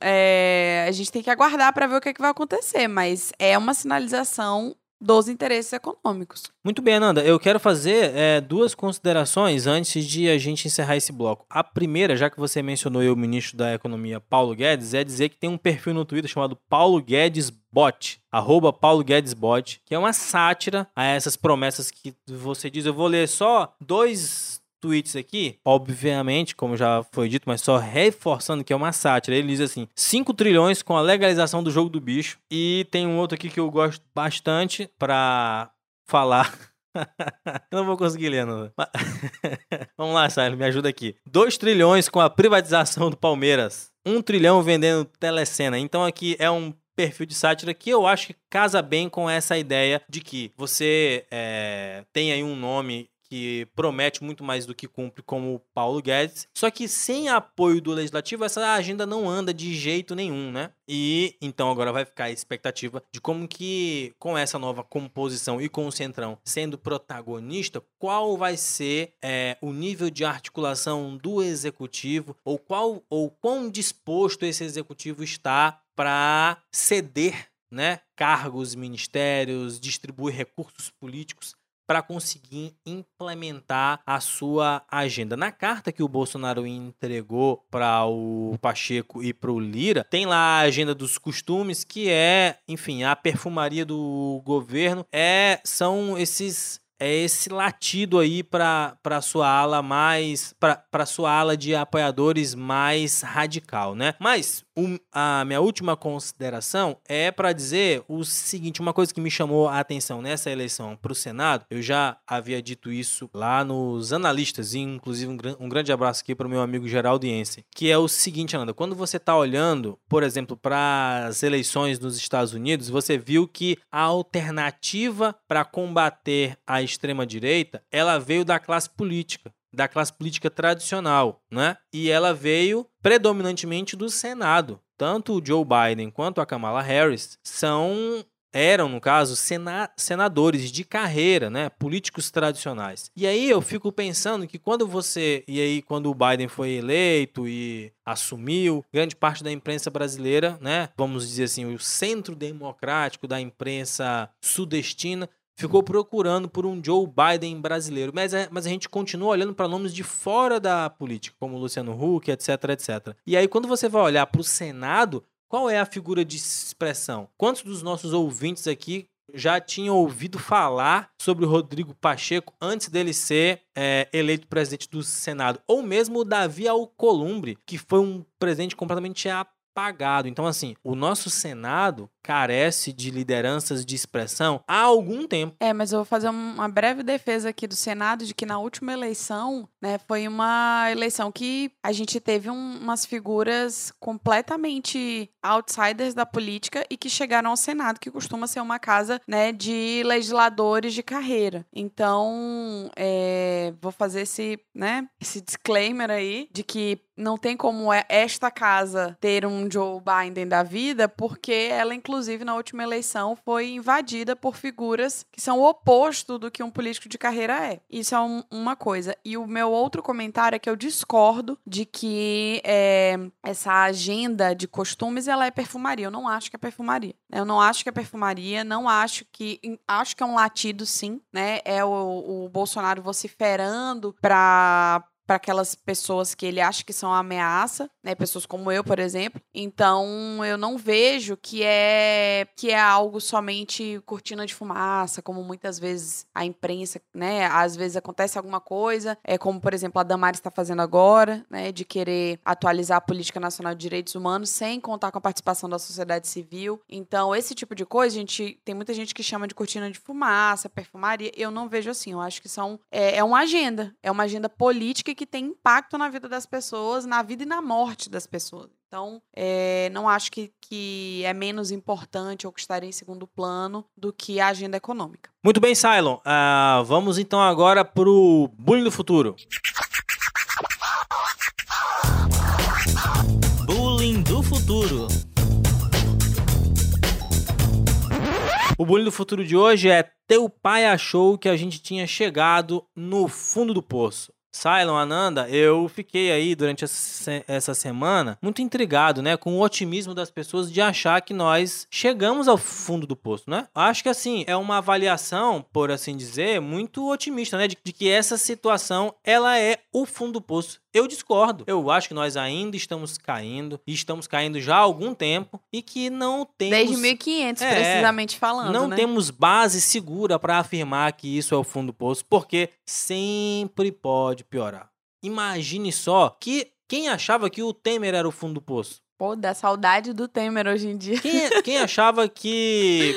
é, 0.00 0.86
a 0.88 0.92
gente 0.92 1.12
tem 1.12 1.22
que 1.22 1.30
aguardar 1.30 1.72
para 1.72 1.86
ver 1.86 1.96
o 1.96 2.00
que, 2.00 2.08
é 2.08 2.12
que 2.14 2.20
vai 2.20 2.30
acontecer, 2.30 2.88
mas 2.88 3.32
é 3.38 3.56
uma 3.56 3.74
sinalização 3.74 4.74
dos 5.00 5.28
interesses 5.28 5.72
econômicos. 5.72 6.44
Muito 6.62 6.82
bem, 6.82 6.94
Ananda. 6.94 7.24
Eu 7.24 7.40
quero 7.40 7.58
fazer 7.58 8.14
é, 8.14 8.40
duas 8.40 8.74
considerações 8.74 9.66
antes 9.66 10.04
de 10.04 10.28
a 10.28 10.36
gente 10.36 10.66
encerrar 10.66 10.96
esse 10.96 11.10
bloco. 11.10 11.46
A 11.48 11.64
primeira, 11.64 12.14
já 12.16 12.28
que 12.28 12.38
você 12.38 12.62
mencionou 12.62 13.02
o 13.02 13.16
ministro 13.16 13.56
da 13.56 13.72
Economia, 13.72 14.20
Paulo 14.20 14.54
Guedes, 14.54 14.92
é 14.92 15.02
dizer 15.02 15.30
que 15.30 15.38
tem 15.38 15.48
um 15.48 15.56
perfil 15.56 15.94
no 15.94 16.04
Twitter 16.04 16.30
chamado 16.30 16.56
Paulo 16.68 17.00
Guedes 17.00 17.50
Bot, 17.72 18.20
arroba 18.30 18.72
Paulo 18.72 19.02
Guedes 19.02 19.32
Bot, 19.32 19.80
que 19.86 19.94
é 19.94 19.98
uma 19.98 20.12
sátira 20.12 20.86
a 20.94 21.04
essas 21.04 21.36
promessas 21.36 21.90
que 21.90 22.14
você 22.28 22.68
diz. 22.68 22.84
Eu 22.84 22.92
vou 22.92 23.06
ler 23.06 23.26
só 23.26 23.74
dois 23.80 24.59
tweets 24.80 25.16
aqui, 25.16 25.58
obviamente, 25.64 26.56
como 26.56 26.76
já 26.76 27.04
foi 27.12 27.28
dito, 27.28 27.44
mas 27.46 27.60
só 27.60 27.76
reforçando 27.76 28.64
que 28.64 28.72
é 28.72 28.76
uma 28.76 28.92
sátira. 28.92 29.36
Ele 29.36 29.48
diz 29.48 29.60
assim: 29.60 29.86
5 29.94 30.32
trilhões 30.34 30.82
com 30.82 30.96
a 30.96 31.00
legalização 31.00 31.62
do 31.62 31.70
jogo 31.70 31.90
do 31.90 32.00
bicho. 32.00 32.38
E 32.50 32.86
tem 32.90 33.06
um 33.06 33.18
outro 33.18 33.34
aqui 33.34 33.48
que 33.48 33.60
eu 33.60 33.70
gosto 33.70 34.02
bastante 34.14 34.90
para 34.98 35.70
falar. 36.08 36.52
eu 37.70 37.78
não 37.78 37.86
vou 37.86 37.96
conseguir 37.96 38.30
ler, 38.30 38.46
não. 38.46 38.70
Vamos 39.96 40.14
lá, 40.14 40.28
Sérgio, 40.28 40.58
me 40.58 40.64
ajuda 40.64 40.88
aqui. 40.88 41.14
2 41.26 41.56
trilhões 41.56 42.08
com 42.08 42.20
a 42.20 42.30
privatização 42.30 43.10
do 43.10 43.16
Palmeiras. 43.16 43.90
1 44.06 44.16
um 44.16 44.22
trilhão 44.22 44.62
vendendo 44.62 45.04
telecena. 45.04 45.78
Então 45.78 46.04
aqui 46.04 46.36
é 46.38 46.50
um 46.50 46.72
perfil 46.96 47.26
de 47.26 47.34
sátira 47.34 47.72
que 47.72 47.88
eu 47.88 48.06
acho 48.06 48.28
que 48.28 48.36
casa 48.50 48.82
bem 48.82 49.08
com 49.08 49.28
essa 49.28 49.56
ideia 49.56 50.02
de 50.08 50.20
que 50.20 50.52
você 50.56 51.24
é, 51.30 52.04
tem 52.12 52.32
aí 52.32 52.42
um 52.42 52.54
nome 52.54 53.08
que 53.30 53.68
promete 53.76 54.24
muito 54.24 54.42
mais 54.42 54.66
do 54.66 54.74
que 54.74 54.88
cumpre, 54.88 55.22
como 55.22 55.54
o 55.54 55.60
Paulo 55.72 56.02
Guedes. 56.02 56.48
Só 56.52 56.68
que 56.68 56.88
sem 56.88 57.28
apoio 57.28 57.80
do 57.80 57.92
legislativo, 57.92 58.44
essa 58.44 58.74
agenda 58.74 59.06
não 59.06 59.30
anda 59.30 59.54
de 59.54 59.72
jeito 59.72 60.16
nenhum, 60.16 60.50
né? 60.50 60.72
E 60.88 61.36
então 61.40 61.70
agora 61.70 61.92
vai 61.92 62.04
ficar 62.04 62.24
a 62.24 62.30
expectativa 62.32 63.00
de 63.12 63.20
como 63.20 63.46
que, 63.46 64.12
com 64.18 64.36
essa 64.36 64.58
nova 64.58 64.82
composição 64.82 65.60
e 65.60 65.68
com 65.68 65.86
o 65.86 65.92
Centrão 65.92 66.36
sendo 66.44 66.76
protagonista, 66.76 67.80
qual 68.00 68.36
vai 68.36 68.56
ser 68.56 69.14
é, 69.22 69.56
o 69.60 69.72
nível 69.72 70.10
de 70.10 70.24
articulação 70.24 71.16
do 71.16 71.40
executivo, 71.40 72.36
ou 72.44 72.58
qual 72.58 73.00
ou 73.08 73.30
quão 73.30 73.70
disposto 73.70 74.44
esse 74.44 74.64
executivo 74.64 75.22
está 75.22 75.80
para 75.94 76.58
ceder 76.72 77.48
né, 77.70 78.00
cargos, 78.16 78.74
ministérios, 78.74 79.78
distribuir 79.78 80.34
recursos 80.34 80.90
políticos 80.90 81.54
para 81.90 82.02
conseguir 82.02 82.76
implementar 82.86 84.00
a 84.06 84.20
sua 84.20 84.80
agenda. 84.88 85.36
Na 85.36 85.50
carta 85.50 85.90
que 85.90 86.04
o 86.04 86.08
Bolsonaro 86.08 86.64
entregou 86.64 87.66
para 87.68 88.06
o 88.06 88.56
Pacheco 88.62 89.20
e 89.24 89.34
para 89.34 89.50
o 89.50 89.58
Lira, 89.58 90.06
tem 90.08 90.24
lá 90.24 90.36
a 90.36 90.60
agenda 90.60 90.94
dos 90.94 91.18
costumes, 91.18 91.82
que 91.82 92.08
é, 92.08 92.58
enfim, 92.68 93.02
a 93.02 93.16
perfumaria 93.16 93.84
do 93.84 94.40
governo, 94.44 95.04
é 95.10 95.58
são 95.64 96.16
esses 96.16 96.80
é 97.00 97.12
esse 97.12 97.48
latido 97.48 98.18
aí 98.18 98.42
para 98.42 99.20
sua 99.22 99.48
ala 99.48 99.82
mais 99.82 100.54
para 100.90 101.06
sua 101.06 101.32
ala 101.32 101.56
de 101.56 101.74
apoiadores 101.74 102.54
mais 102.54 103.22
radical, 103.22 103.94
né? 103.94 104.14
Mas 104.20 104.64
um, 104.76 104.98
a 105.12 105.44
minha 105.44 105.60
última 105.60 105.96
consideração 105.96 106.96
é 107.06 107.30
para 107.30 107.52
dizer 107.52 108.02
o 108.08 108.24
seguinte, 108.24 108.80
uma 108.80 108.92
coisa 108.92 109.12
que 109.12 109.20
me 109.20 109.30
chamou 109.30 109.68
a 109.68 109.78
atenção 109.78 110.22
nessa 110.22 110.50
eleição 110.50 110.96
para 110.96 111.12
o 111.12 111.14
Senado, 111.14 111.64
eu 111.70 111.82
já 111.82 112.16
havia 112.26 112.62
dito 112.62 112.90
isso 112.90 113.28
lá 113.34 113.64
nos 113.64 114.12
analistas, 114.12 114.74
e 114.74 114.78
inclusive 114.78 115.30
um, 115.30 115.36
um 115.64 115.68
grande 115.68 115.92
abraço 115.92 116.22
aqui 116.22 116.34
para 116.34 116.46
o 116.46 116.50
meu 116.50 116.60
amigo 116.60 116.88
Geraldo 116.88 117.26
Yense, 117.26 117.64
que 117.74 117.90
é 117.90 117.98
o 117.98 118.08
seguinte, 118.08 118.56
Ananda, 118.56 118.72
quando 118.72 118.94
você 118.94 119.16
está 119.16 119.36
olhando, 119.36 119.98
por 120.08 120.22
exemplo, 120.22 120.56
para 120.56 121.26
as 121.26 121.42
eleições 121.42 121.98
nos 121.98 122.16
Estados 122.16 122.52
Unidos, 122.52 122.88
você 122.88 123.18
viu 123.18 123.46
que 123.46 123.76
a 123.90 124.00
alternativa 124.00 125.34
para 125.46 125.64
combater 125.64 126.56
a 126.66 126.82
extrema-direita, 126.90 127.82
ela 127.90 128.18
veio 128.18 128.44
da 128.44 128.58
classe 128.58 128.90
política, 128.90 129.52
da 129.72 129.88
classe 129.88 130.12
política 130.12 130.50
tradicional, 130.50 131.42
né? 131.50 131.76
E 131.92 132.10
ela 132.10 132.34
veio 132.34 132.86
predominantemente 133.02 133.96
do 133.96 134.08
Senado. 134.08 134.80
Tanto 134.96 135.38
o 135.38 135.42
Joe 135.44 135.64
Biden 135.64 136.10
quanto 136.10 136.40
a 136.40 136.46
Kamala 136.46 136.82
Harris 136.82 137.38
são 137.42 138.24
eram, 138.52 138.88
no 138.88 139.00
caso, 139.00 139.36
sena 139.36 139.90
senadores 139.96 140.70
de 140.70 140.84
carreira, 140.84 141.48
né, 141.48 141.68
políticos 141.68 142.30
tradicionais. 142.30 143.10
E 143.16 143.26
aí 143.26 143.48
eu 143.48 143.60
fico 143.60 143.92
pensando 143.92 144.46
que 144.46 144.58
quando 144.58 144.86
você, 144.86 145.44
e 145.46 145.60
aí 145.60 145.82
quando 145.82 146.10
o 146.10 146.14
Biden 146.14 146.48
foi 146.48 146.70
eleito 146.72 147.46
e 147.46 147.92
assumiu, 148.04 148.84
grande 148.92 149.14
parte 149.14 149.44
da 149.44 149.52
imprensa 149.52 149.90
brasileira, 149.90 150.58
né, 150.60 150.88
vamos 150.96 151.28
dizer 151.28 151.44
assim, 151.44 151.72
o 151.72 151.78
centro 151.78 152.34
democrático 152.34 153.28
da 153.28 153.40
imprensa 153.40 154.28
sudestina 154.42 155.28
ficou 155.60 155.82
procurando 155.82 156.48
por 156.48 156.66
um 156.66 156.80
Joe 156.82 157.06
Biden 157.06 157.60
brasileiro. 157.60 158.12
Mas, 158.14 158.34
é, 158.34 158.48
mas 158.50 158.66
a 158.66 158.68
gente 158.68 158.88
continua 158.88 159.28
olhando 159.28 159.54
para 159.54 159.68
nomes 159.68 159.94
de 159.94 160.02
fora 160.02 160.58
da 160.58 160.88
política, 160.90 161.36
como 161.38 161.58
Luciano 161.58 161.92
Huck, 161.92 162.30
etc, 162.30 162.48
etc. 162.70 163.14
E 163.26 163.36
aí, 163.36 163.46
quando 163.46 163.68
você 163.68 163.88
vai 163.88 164.02
olhar 164.02 164.26
para 164.26 164.40
o 164.40 164.44
Senado, 164.44 165.24
qual 165.48 165.68
é 165.68 165.78
a 165.78 165.86
figura 165.86 166.24
de 166.24 166.36
expressão? 166.36 167.28
Quantos 167.36 167.62
dos 167.62 167.82
nossos 167.82 168.12
ouvintes 168.12 168.66
aqui 168.66 169.06
já 169.32 169.60
tinham 169.60 169.96
ouvido 169.96 170.38
falar 170.38 171.10
sobre 171.20 171.44
o 171.44 171.48
Rodrigo 171.48 171.94
Pacheco 171.94 172.52
antes 172.60 172.88
dele 172.88 173.12
ser 173.12 173.62
é, 173.76 174.08
eleito 174.12 174.46
presidente 174.46 174.88
do 174.88 175.02
Senado? 175.02 175.60
Ou 175.66 175.82
mesmo 175.82 176.20
o 176.20 176.24
Davi 176.24 176.66
Alcolumbre, 176.66 177.58
que 177.66 177.78
foi 177.78 178.00
um 178.00 178.24
presidente 178.38 178.76
completamente 178.76 179.28
apagado. 179.70 180.28
Então, 180.28 180.46
assim, 180.46 180.74
o 180.82 180.94
nosso 180.94 181.30
Senado 181.30 182.10
carece 182.22 182.92
de 182.92 183.10
lideranças 183.10 183.84
de 183.84 183.94
expressão 183.94 184.62
há 184.68 184.82
algum 184.82 185.26
tempo. 185.26 185.56
É, 185.58 185.72
mas 185.72 185.92
eu 185.92 186.00
vou 186.00 186.04
fazer 186.04 186.28
uma 186.28 186.68
breve 186.68 187.02
defesa 187.02 187.48
aqui 187.48 187.66
do 187.66 187.74
Senado 187.74 188.24
de 188.24 188.34
que 188.34 188.44
na 188.44 188.58
última 188.58 188.92
eleição, 188.92 189.68
né, 189.80 189.98
foi 190.06 190.28
uma 190.28 190.88
eleição 190.90 191.32
que 191.32 191.72
a 191.82 191.92
gente 191.92 192.20
teve 192.20 192.50
um, 192.50 192.78
umas 192.78 193.06
figuras 193.06 193.92
completamente 193.98 195.30
outsiders 195.42 196.14
da 196.14 196.26
política 196.26 196.84
e 196.90 196.96
que 196.96 197.08
chegaram 197.08 197.50
ao 197.50 197.56
Senado, 197.56 197.98
que 197.98 198.10
costuma 198.10 198.46
ser 198.46 198.60
uma 198.60 198.78
casa, 198.78 199.20
né, 199.26 199.52
de 199.52 200.02
legisladores 200.04 200.92
de 200.92 201.02
carreira. 201.02 201.66
Então, 201.72 202.90
é, 202.96 203.72
vou 203.80 203.92
fazer 203.92 204.22
esse, 204.22 204.58
né, 204.74 205.08
esse 205.20 205.40
disclaimer 205.40 206.10
aí 206.10 206.48
de 206.52 206.62
que 206.62 207.00
não 207.20 207.36
tem 207.36 207.56
como 207.56 207.92
é, 207.92 208.04
esta 208.08 208.50
casa 208.50 209.16
ter 209.20 209.46
um 209.46 209.70
Joe 209.70 210.00
Biden 210.00 210.48
da 210.48 210.62
vida, 210.62 211.08
porque 211.08 211.68
ela, 211.70 211.94
inclusive, 211.94 212.44
na 212.44 212.54
última 212.54 212.82
eleição, 212.82 213.36
foi 213.36 213.70
invadida 213.70 214.34
por 214.34 214.56
figuras 214.56 215.24
que 215.30 215.40
são 215.40 215.60
o 215.60 215.68
oposto 215.68 216.38
do 216.38 216.50
que 216.50 216.62
um 216.62 216.70
político 216.70 217.08
de 217.08 217.18
carreira 217.18 217.66
é. 217.66 217.80
Isso 217.90 218.14
é 218.14 218.20
um, 218.20 218.42
uma 218.50 218.74
coisa. 218.74 219.16
E 219.24 219.36
o 219.36 219.46
meu 219.46 219.70
outro 219.70 220.02
comentário 220.02 220.56
é 220.56 220.58
que 220.58 220.68
eu 220.68 220.76
discordo 220.76 221.58
de 221.66 221.84
que 221.84 222.60
é, 222.64 223.18
essa 223.42 223.82
agenda 223.82 224.54
de 224.54 224.66
costumes 224.66 225.28
ela 225.28 225.46
é 225.46 225.50
perfumaria. 225.50 226.06
Eu 226.06 226.10
não 226.10 226.26
acho 226.26 226.50
que 226.50 226.56
é 226.56 226.58
perfumaria. 226.58 227.14
Eu 227.30 227.44
não 227.44 227.60
acho 227.60 227.82
que 227.82 227.88
é 227.88 227.92
perfumaria, 227.92 228.64
não 228.64 228.88
acho 228.88 229.24
que. 229.30 229.60
Acho 229.86 230.16
que 230.16 230.22
é 230.22 230.26
um 230.26 230.34
latido, 230.34 230.86
sim, 230.86 231.20
né? 231.32 231.60
É 231.64 231.84
o, 231.84 232.44
o 232.44 232.48
Bolsonaro 232.48 233.02
vociferando 233.02 234.14
para 234.20 235.04
para 235.30 235.36
aquelas 235.36 235.76
pessoas 235.76 236.34
que 236.34 236.44
ele 236.44 236.60
acha 236.60 236.82
que 236.82 236.92
são 236.92 237.14
ameaça, 237.14 237.88
né? 238.02 238.16
Pessoas 238.16 238.44
como 238.44 238.72
eu, 238.72 238.82
por 238.82 238.98
exemplo. 238.98 239.40
Então, 239.54 240.44
eu 240.44 240.58
não 240.58 240.76
vejo 240.76 241.36
que 241.36 241.62
é 241.62 242.48
que 242.56 242.70
é 242.70 242.80
algo 242.80 243.20
somente 243.20 244.02
cortina 244.04 244.44
de 244.44 244.52
fumaça, 244.52 245.22
como 245.22 245.44
muitas 245.44 245.78
vezes 245.78 246.26
a 246.34 246.44
imprensa, 246.44 247.00
né? 247.14 247.46
Às 247.46 247.76
vezes 247.76 247.96
acontece 247.96 248.38
alguma 248.38 248.60
coisa, 248.60 249.16
é 249.22 249.38
como, 249.38 249.60
por 249.60 249.72
exemplo, 249.72 250.00
a 250.00 250.02
Damares 250.02 250.40
está 250.40 250.50
fazendo 250.50 250.82
agora, 250.82 251.46
né? 251.48 251.70
De 251.70 251.84
querer 251.84 252.40
atualizar 252.44 252.98
a 252.98 253.00
política 253.00 253.38
nacional 253.38 253.72
de 253.72 253.82
direitos 253.82 254.16
humanos 254.16 254.50
sem 254.50 254.80
contar 254.80 255.12
com 255.12 255.18
a 255.18 255.20
participação 255.20 255.70
da 255.70 255.78
sociedade 255.78 256.26
civil. 256.26 256.80
Então, 256.88 257.36
esse 257.36 257.54
tipo 257.54 257.76
de 257.76 257.86
coisa, 257.86 258.16
a 258.16 258.18
gente 258.18 258.60
tem 258.64 258.74
muita 258.74 258.92
gente 258.92 259.14
que 259.14 259.22
chama 259.22 259.46
de 259.46 259.54
cortina 259.54 259.88
de 259.92 259.98
fumaça, 260.00 260.68
perfumaria. 260.68 261.30
Eu 261.36 261.52
não 261.52 261.68
vejo 261.68 261.88
assim. 261.88 262.10
Eu 262.10 262.20
acho 262.20 262.42
que 262.42 262.48
são 262.48 262.80
é, 262.90 263.18
é 263.18 263.22
uma 263.22 263.38
agenda, 263.38 263.94
é 264.02 264.10
uma 264.10 264.24
agenda 264.24 264.48
política 264.48 265.19
que 265.20 265.26
tem 265.26 265.48
impacto 265.48 265.98
na 265.98 266.08
vida 266.08 266.26
das 266.30 266.46
pessoas, 266.46 267.04
na 267.04 267.22
vida 267.22 267.42
e 267.42 267.46
na 267.46 267.60
morte 267.60 268.08
das 268.08 268.26
pessoas. 268.26 268.70
Então, 268.88 269.20
é, 269.36 269.90
não 269.90 270.08
acho 270.08 270.32
que, 270.32 270.50
que 270.62 271.22
é 271.26 271.34
menos 271.34 271.70
importante 271.70 272.46
ou 272.46 272.52
que 272.54 272.58
estaria 272.58 272.88
em 272.88 272.92
segundo 272.92 273.26
plano 273.26 273.84
do 273.94 274.14
que 274.14 274.40
a 274.40 274.46
agenda 274.46 274.78
econômica. 274.78 275.30
Muito 275.44 275.60
bem, 275.60 275.74
Cylon. 275.74 276.14
Uh, 276.20 276.82
vamos 276.86 277.18
então 277.18 277.38
agora 277.38 277.84
para 277.84 278.08
o 278.08 278.48
bullying 278.58 278.82
do 278.82 278.90
futuro. 278.90 279.36
Bullying 283.66 284.22
do 284.22 284.42
futuro. 284.42 285.06
O 288.78 288.86
bullying 288.86 289.04
do 289.04 289.12
futuro 289.12 289.44
de 289.44 289.54
hoje 289.54 289.90
é 289.90 290.10
teu 290.26 290.48
pai 290.48 290.86
achou 290.86 291.36
que 291.36 291.50
a 291.50 291.56
gente 291.58 291.82
tinha 291.82 292.06
chegado 292.06 292.82
no 292.96 293.28
fundo 293.28 293.74
do 293.74 293.82
poço. 293.82 294.32
Cylon, 294.52 294.96
Ananda, 294.96 295.48
eu 295.48 295.88
fiquei 295.88 296.30
aí 296.30 296.54
durante 296.54 296.84
essa 296.84 297.74
semana 297.74 298.38
muito 298.42 298.60
intrigado, 298.60 299.22
né, 299.22 299.36
com 299.36 299.54
o 299.54 299.62
otimismo 299.62 300.14
das 300.14 300.30
pessoas 300.30 300.70
de 300.70 300.80
achar 300.80 301.20
que 301.20 301.32
nós 301.32 301.86
chegamos 301.90 302.48
ao 302.48 302.58
fundo 302.58 303.06
do 303.06 303.16
poço, 303.16 303.48
né? 303.48 303.68
Acho 303.74 304.02
que 304.02 304.08
assim, 304.08 304.44
é 304.46 304.56
uma 304.56 304.78
avaliação, 304.78 305.64
por 305.72 305.90
assim 305.90 306.16
dizer, 306.16 306.60
muito 306.60 307.10
otimista, 307.10 307.56
né, 307.56 307.68
de, 307.68 307.76
de 307.82 307.92
que 307.92 308.08
essa 308.08 308.36
situação 308.36 309.14
ela 309.24 309.58
é 309.58 309.78
o 309.92 310.04
fundo 310.04 310.32
do 310.32 310.40
poço. 310.40 310.80
Eu 310.92 311.06
discordo. 311.06 311.64
Eu 311.66 311.90
acho 311.90 312.08
que 312.08 312.14
nós 312.14 312.36
ainda 312.36 312.76
estamos 312.76 313.16
caindo, 313.16 313.80
e 313.86 313.92
estamos 313.92 314.26
caindo 314.26 314.60
já 314.60 314.76
há 314.76 314.80
algum 314.80 315.14
tempo, 315.14 315.60
e 315.72 315.82
que 315.82 316.10
não 316.10 316.44
temos. 316.44 316.76
Desde 316.76 316.96
1500, 316.96 317.62
é, 317.62 317.74
precisamente 317.74 318.38
falando. 318.38 318.72
Não 318.72 318.88
né? 318.88 318.96
temos 318.96 319.30
base 319.30 319.80
segura 319.80 320.38
para 320.38 320.58
afirmar 320.58 321.12
que 321.12 321.38
isso 321.38 321.54
é 321.54 321.58
o 321.58 321.64
fundo 321.64 321.88
do 321.88 321.94
poço, 321.94 322.24
porque 322.28 322.70
sempre 322.84 323.92
pode 323.92 324.42
piorar. 324.44 324.90
Imagine 325.22 325.92
só 325.92 326.36
que 326.40 326.72
quem 326.88 327.08
achava 327.08 327.48
que 327.48 327.62
o 327.62 327.72
Temer 327.72 328.14
era 328.14 328.26
o 328.26 328.32
fundo 328.32 328.54
do 328.54 328.62
poço? 328.62 329.00
Pô, 329.20 329.36
dá 329.36 329.52
saudade 329.52 330.14
do 330.14 330.26
Temer 330.26 330.66
hoje 330.66 330.88
em 330.88 330.96
dia. 330.96 331.20
Quem, 331.20 331.62
quem 331.62 331.76
achava 331.84 332.26
que, 332.26 333.14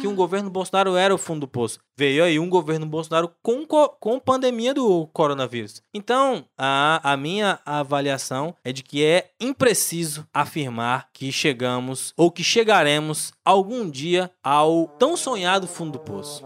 que 0.00 0.08
um 0.08 0.14
governo 0.16 0.50
Bolsonaro 0.50 0.96
era 0.96 1.14
o 1.14 1.18
fundo 1.18 1.42
do 1.42 1.46
poço? 1.46 1.78
Veio 1.96 2.24
aí 2.24 2.36
um 2.40 2.50
governo 2.50 2.84
Bolsonaro 2.84 3.30
com, 3.40 3.64
com 3.64 4.18
pandemia 4.18 4.74
do 4.74 5.06
coronavírus. 5.12 5.84
Então, 5.94 6.44
a, 6.58 7.12
a 7.12 7.16
minha 7.16 7.60
avaliação 7.64 8.56
é 8.64 8.72
de 8.72 8.82
que 8.82 9.04
é 9.04 9.30
impreciso 9.38 10.26
afirmar 10.34 11.06
que 11.12 11.30
chegamos 11.30 12.12
ou 12.16 12.32
que 12.32 12.42
chegaremos 12.42 13.32
algum 13.44 13.88
dia 13.88 14.32
ao 14.42 14.88
tão 14.98 15.16
sonhado 15.16 15.68
fundo 15.68 15.92
do 15.92 16.00
poço. 16.00 16.44